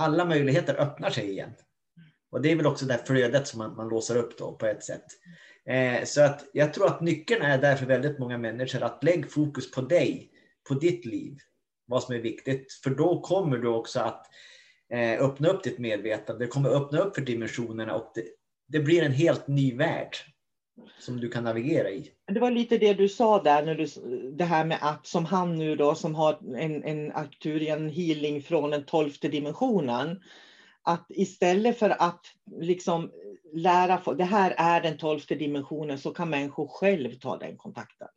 alla 0.00 0.24
möjligheter 0.24 0.80
öppnar 0.80 1.10
sig 1.10 1.30
igen. 1.30 1.50
Och 2.30 2.42
det 2.42 2.52
är 2.52 2.56
väl 2.56 2.66
också 2.66 2.86
det 2.86 3.06
flödet 3.06 3.48
som 3.48 3.58
man, 3.58 3.76
man 3.76 3.88
låser 3.88 4.16
upp 4.16 4.38
då 4.38 4.52
på 4.52 4.66
ett 4.66 4.84
sätt. 4.84 5.04
Eh, 5.66 6.04
så 6.04 6.22
att 6.22 6.44
jag 6.52 6.74
tror 6.74 6.86
att 6.86 7.00
nyckeln 7.00 7.42
är 7.42 7.58
där 7.58 7.76
för 7.76 7.86
väldigt 7.86 8.18
många 8.18 8.38
människor 8.38 8.82
att 8.82 9.04
lägg 9.04 9.30
fokus 9.30 9.70
på 9.70 9.80
dig, 9.80 10.30
på 10.68 10.74
ditt 10.74 11.04
liv, 11.04 11.38
vad 11.86 12.02
som 12.02 12.14
är 12.14 12.18
viktigt. 12.18 12.72
För 12.72 12.90
då 12.90 13.20
kommer 13.20 13.58
du 13.58 13.68
också 13.68 14.00
att 14.00 14.26
eh, 14.92 15.22
öppna 15.24 15.48
upp 15.48 15.62
ditt 15.64 15.78
medvetande, 15.78 16.44
det 16.44 16.48
kommer 16.48 16.70
öppna 16.70 16.98
upp 16.98 17.14
för 17.14 17.22
dimensionerna 17.22 17.94
och 17.94 18.12
det, 18.14 18.24
det 18.68 18.80
blir 18.80 19.02
en 19.02 19.12
helt 19.12 19.48
ny 19.48 19.76
värld 19.76 20.16
som 20.98 21.20
du 21.20 21.28
kan 21.28 21.44
navigera 21.44 21.90
i. 21.90 22.10
Det 22.26 22.40
var 22.40 22.50
lite 22.50 22.78
det 22.78 22.94
du 22.94 23.08
sa 23.08 23.42
där, 23.42 23.66
när 23.66 23.74
du, 23.74 23.86
det 24.36 24.44
här 24.44 24.64
med 24.64 24.78
att 24.80 25.06
som 25.06 25.24
han 25.24 25.58
nu 25.58 25.76
då 25.76 25.94
som 25.94 26.14
har 26.14 26.56
en, 26.56 26.84
en 26.84 27.12
Arcturian 27.12 27.88
healing 27.88 28.42
från 28.42 28.70
den 28.70 28.84
tolfte 28.84 29.28
dimensionen. 29.28 30.20
Att 30.82 31.06
istället 31.08 31.78
för 31.78 31.90
att 31.90 32.20
liksom 32.60 33.10
lära, 33.54 34.14
det 34.14 34.24
här 34.24 34.54
är 34.56 34.80
den 34.80 34.98
tolfte 34.98 35.34
dimensionen, 35.34 35.98
så 35.98 36.10
kan 36.10 36.30
människor 36.30 36.66
själv 36.66 37.14
ta 37.14 37.38
den 37.38 37.56
kontakten. 37.56 38.08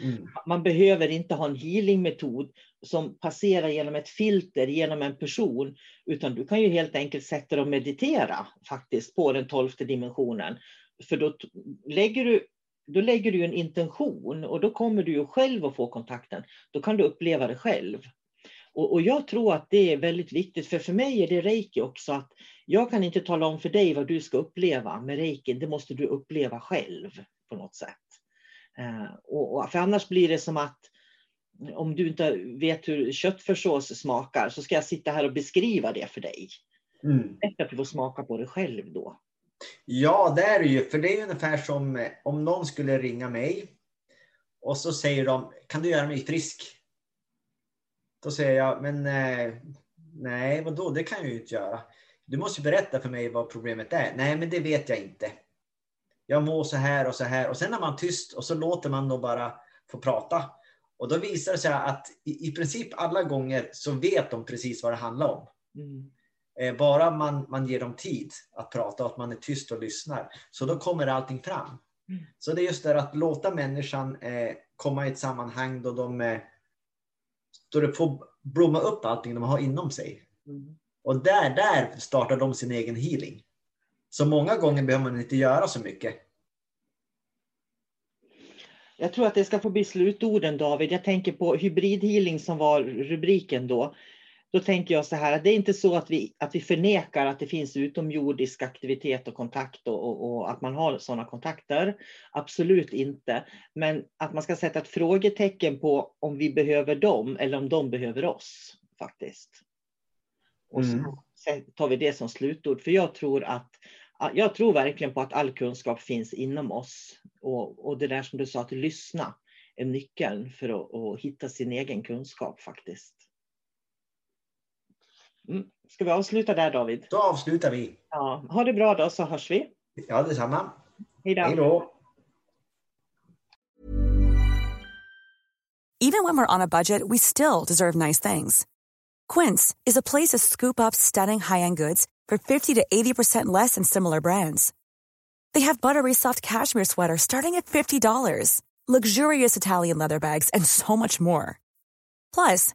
Mm. 0.00 0.28
Man 0.46 0.62
behöver 0.62 1.08
inte 1.08 1.34
ha 1.34 1.46
en 1.46 1.56
healingmetod 1.56 2.50
som 2.86 3.18
passerar 3.18 3.68
genom 3.68 3.94
ett 3.94 4.08
filter, 4.08 4.66
genom 4.66 5.02
en 5.02 5.16
person, 5.16 5.76
utan 6.06 6.34
du 6.34 6.46
kan 6.46 6.60
ju 6.60 6.68
helt 6.68 6.96
enkelt 6.96 7.24
sätta 7.24 7.56
dig 7.56 7.62
och 7.62 7.68
meditera 7.68 8.46
faktiskt 8.68 9.14
på 9.14 9.32
den 9.32 9.48
tolfte 9.48 9.84
dimensionen. 9.84 10.56
För 11.08 11.16
då 11.16 11.36
lägger 11.88 12.24
du 12.24 12.46
då 12.86 13.00
lägger 13.00 13.32
du 13.32 13.44
en 13.44 13.52
intention 13.52 14.44
och 14.44 14.60
då 14.60 14.70
kommer 14.70 15.02
du 15.02 15.12
ju 15.12 15.26
själv 15.26 15.64
att 15.64 15.76
få 15.76 15.86
kontakten. 15.86 16.42
Då 16.70 16.82
kan 16.82 16.96
du 16.96 17.04
uppleva 17.04 17.46
det 17.46 17.56
själv. 17.56 17.98
Och, 18.74 18.92
och, 18.92 19.02
jag 19.02 19.28
tror 19.28 19.54
att 19.54 19.66
det 19.70 19.92
är 19.92 19.96
väldigt 19.96 20.32
viktigt, 20.32 20.66
för 20.66 20.78
för 20.78 20.92
mig 20.92 21.22
är 21.22 21.28
det 21.28 21.40
reiki 21.40 21.80
också 21.80 22.12
att 22.12 22.32
jag 22.66 22.90
kan 22.90 23.04
inte 23.04 23.20
tala 23.20 23.46
om 23.46 23.60
för 23.60 23.68
dig 23.68 23.94
vad 23.94 24.06
du 24.06 24.20
ska 24.20 24.38
uppleva 24.38 25.00
med 25.00 25.16
reiki, 25.16 25.52
det 25.52 25.66
måste 25.66 25.94
du 25.94 26.06
uppleva 26.06 26.60
själv 26.60 27.10
på 27.48 27.56
något 27.56 27.74
sätt. 27.74 27.88
Eh, 28.78 29.14
och, 29.24 29.56
och, 29.56 29.70
för 29.70 29.78
annars 29.78 30.08
blir 30.08 30.28
det 30.28 30.38
som 30.38 30.56
att 30.56 30.78
om 31.74 31.94
du 31.94 32.08
inte 32.08 32.36
vet 32.36 32.88
hur 32.88 33.12
köttfärssås 33.12 33.86
smakar 33.86 34.48
så 34.48 34.62
ska 34.62 34.74
jag 34.74 34.84
sitta 34.84 35.10
här 35.10 35.24
och 35.24 35.32
beskriva 35.32 35.92
det 35.92 36.10
för 36.10 36.20
dig. 36.20 36.48
Mm. 37.04 37.36
Bättre 37.36 37.64
att 37.64 37.70
du 37.70 37.76
får 37.76 37.84
smaka 37.84 38.22
på 38.22 38.36
det 38.36 38.46
själv 38.46 38.92
då. 38.92 39.20
Ja, 39.84 40.32
det 40.36 40.42
är 40.42 40.58
det 40.58 40.68
ju. 40.68 40.84
För 40.84 40.98
det 40.98 41.18
är 41.18 41.22
ungefär 41.22 41.56
som 41.56 41.96
eh, 41.96 42.12
om 42.24 42.44
någon 42.44 42.66
skulle 42.66 42.98
ringa 42.98 43.30
mig 43.30 43.74
och 44.60 44.76
så 44.76 44.92
säger 44.92 45.24
de, 45.24 45.52
kan 45.66 45.82
du 45.82 45.88
göra 45.88 46.06
mig 46.06 46.26
frisk? 46.26 46.62
Då 48.22 48.30
säger 48.30 48.56
jag, 48.56 48.82
men 48.82 49.06
eh, 49.06 49.54
nej, 50.12 50.64
vadå, 50.64 50.90
det 50.90 51.02
kan 51.02 51.18
jag 51.18 51.28
ju 51.28 51.40
inte 51.40 51.54
göra. 51.54 51.80
Du 52.24 52.36
måste 52.36 52.60
berätta 52.60 53.00
för 53.00 53.08
mig 53.08 53.28
vad 53.28 53.50
problemet 53.50 53.92
är. 53.92 54.14
Nej, 54.16 54.36
men 54.36 54.50
det 54.50 54.60
vet 54.60 54.88
jag 54.88 54.98
inte. 54.98 55.32
Jag 56.26 56.42
mår 56.42 56.64
så 56.64 56.76
här 56.76 57.08
och 57.08 57.14
så 57.14 57.24
här. 57.24 57.50
Och 57.50 57.56
sen 57.56 57.74
är 57.74 57.80
man 57.80 57.96
tyst 57.96 58.32
och 58.32 58.44
så 58.44 58.54
låter 58.54 58.90
man 58.90 59.08
då 59.08 59.18
bara 59.18 59.54
få 59.90 59.98
prata. 59.98 60.50
Och 60.96 61.08
då 61.08 61.18
visar 61.18 61.52
det 61.52 61.58
sig 61.58 61.72
att 61.72 62.06
i, 62.24 62.48
i 62.48 62.52
princip 62.52 62.88
alla 62.96 63.22
gånger 63.22 63.70
så 63.72 63.92
vet 63.92 64.30
de 64.30 64.44
precis 64.44 64.82
vad 64.82 64.92
det 64.92 64.96
handlar 64.96 65.28
om. 65.28 65.46
Mm. 65.76 66.10
Eh, 66.60 66.76
bara 66.76 67.10
man, 67.10 67.46
man 67.48 67.66
ger 67.66 67.80
dem 67.80 67.96
tid 67.96 68.32
att 68.56 68.70
prata 68.70 69.04
och 69.04 69.10
att 69.10 69.18
man 69.18 69.32
är 69.32 69.36
tyst 69.36 69.70
och 69.70 69.80
lyssnar. 69.80 70.28
Så 70.50 70.66
då 70.66 70.78
kommer 70.78 71.06
allting 71.06 71.42
fram. 71.42 71.78
Mm. 72.08 72.24
Så 72.38 72.52
det 72.52 72.62
är 72.62 72.64
just 72.64 72.82
det 72.82 73.00
att 73.00 73.16
låta 73.16 73.54
människan 73.54 74.16
eh, 74.16 74.54
komma 74.76 75.06
i 75.06 75.10
ett 75.10 75.18
sammanhang 75.18 75.82
då 75.82 75.92
de 75.92 76.20
eh, 76.20 76.40
då 77.72 77.80
det 77.80 77.92
får 77.92 78.24
blomma 78.42 78.80
upp 78.80 79.04
allting 79.04 79.34
de 79.34 79.42
har 79.42 79.58
inom 79.58 79.90
sig. 79.90 80.22
Mm. 80.46 80.76
Och 81.04 81.22
där, 81.22 81.50
där 81.50 81.96
startar 81.98 82.36
de 82.36 82.54
sin 82.54 82.70
egen 82.70 82.96
healing. 82.96 83.42
Så 84.10 84.26
många 84.26 84.56
gånger 84.56 84.82
behöver 84.82 85.04
man 85.04 85.20
inte 85.20 85.36
göra 85.36 85.68
så 85.68 85.80
mycket. 85.80 86.14
Jag 88.96 89.12
tror 89.12 89.26
att 89.26 89.34
det 89.34 89.44
ska 89.44 89.58
få 89.58 89.70
bli 89.70 89.84
slutorden 89.84 90.58
David. 90.58 90.92
Jag 90.92 91.04
tänker 91.04 91.32
på 91.32 91.54
hybridhealing 91.54 92.40
som 92.40 92.58
var 92.58 92.82
rubriken 92.82 93.66
då. 93.66 93.94
Då 94.54 94.60
tänker 94.60 94.94
jag 94.94 95.06
så 95.06 95.16
här 95.16 95.32
att 95.32 95.44
det 95.44 95.50
är 95.50 95.54
inte 95.54 95.74
så 95.74 95.94
att 95.94 96.10
vi, 96.10 96.34
att 96.38 96.54
vi 96.54 96.60
förnekar 96.60 97.26
att 97.26 97.38
det 97.38 97.46
finns 97.46 97.76
utomjordisk 97.76 98.62
aktivitet 98.62 99.28
och 99.28 99.34
kontakt 99.34 99.88
och, 99.88 100.08
och, 100.08 100.36
och, 100.36 100.50
att 100.50 100.60
man 100.60 100.74
har 100.74 100.98
sådana 100.98 101.24
kontakter. 101.24 101.96
Absolut 102.32 102.92
inte. 102.92 103.44
Men 103.74 104.04
att 104.16 104.34
man 104.34 104.42
ska 104.42 104.56
sätta 104.56 104.78
ett 104.78 104.88
frågetecken 104.88 105.80
på 105.80 106.14
om 106.20 106.38
vi 106.38 106.52
behöver 106.52 106.96
dem 106.96 107.36
eller 107.36 107.58
om 107.58 107.68
de 107.68 107.90
behöver 107.90 108.24
oss 108.24 108.76
faktiskt. 108.98 109.50
Och 110.70 110.84
så 110.84 110.92
mm. 110.92 111.64
tar 111.74 111.88
vi 111.88 111.96
det 111.96 112.12
som 112.12 112.28
slutord. 112.28 112.80
För 112.80 112.90
jag 112.90 113.14
tror 113.14 113.44
att 113.44 113.70
jag 114.34 114.54
tror 114.54 114.72
verkligen 114.72 115.14
på 115.14 115.20
att 115.20 115.32
all 115.32 115.52
kunskap 115.52 116.00
finns 116.00 116.32
inom 116.34 116.72
oss. 116.72 117.20
Och, 117.40 117.86
och 117.86 117.98
det 117.98 118.06
där 118.06 118.22
som 118.22 118.38
du 118.38 118.46
sa, 118.46 118.60
att 118.60 118.72
lyssna 118.72 119.34
är 119.76 119.84
nyckeln 119.84 120.50
för 120.50 120.68
att, 120.68 120.94
att 120.94 121.20
hitta 121.20 121.48
sin 121.48 121.72
egen 121.72 122.02
kunskap 122.02 122.60
faktiskt. 122.60 123.23
Mm. 125.48 125.64
Ska 125.88 126.04
vi 126.04 126.10
avsluta 126.10 126.54
där 126.54 126.70
David? 126.70 127.06
Då 127.10 127.18
avslutar 127.18 127.70
vi. 127.70 127.96
Ja, 128.10 128.44
ha 128.50 128.64
det 128.64 128.72
bra 128.72 128.94
då 128.94 129.10
så 129.10 129.24
hörs 129.24 129.50
vi. 129.50 129.70
Ja, 130.08 130.22
detsamma. 130.22 130.72
Hej 131.24 131.34
Hej 131.36 131.56
då. 131.56 131.90
Even 136.00 136.24
when 136.24 136.36
we're 136.36 136.54
on 136.54 136.60
a 136.60 136.66
budget 136.66 137.02
we 137.08 137.18
still 137.18 137.64
deserve 137.66 137.94
nice 137.94 138.20
things. 138.20 138.66
Quince 139.26 139.74
is 139.86 139.96
a 139.96 140.02
place 140.02 140.28
to 140.28 140.38
scoop 140.38 140.78
up 140.78 140.94
stunning 140.94 141.40
high-end 141.40 141.78
goods 141.78 142.06
for 142.28 142.38
50 142.38 142.74
to 142.74 142.86
80% 142.92 143.46
less 143.46 143.74
than 143.74 143.84
similar 143.84 144.20
brands. 144.20 144.72
They 145.54 145.60
have 145.60 145.80
buttery 145.80 146.14
soft 146.14 146.42
cashmere 146.42 146.84
sweaters 146.84 147.22
starting 147.22 147.54
at 147.54 147.66
$50, 147.66 148.60
luxurious 148.88 149.56
Italian 149.56 149.98
leather 149.98 150.20
bags, 150.20 150.50
and 150.50 150.64
so 150.66 150.96
much 150.96 151.20
more. 151.20 151.58
Plus, 152.34 152.74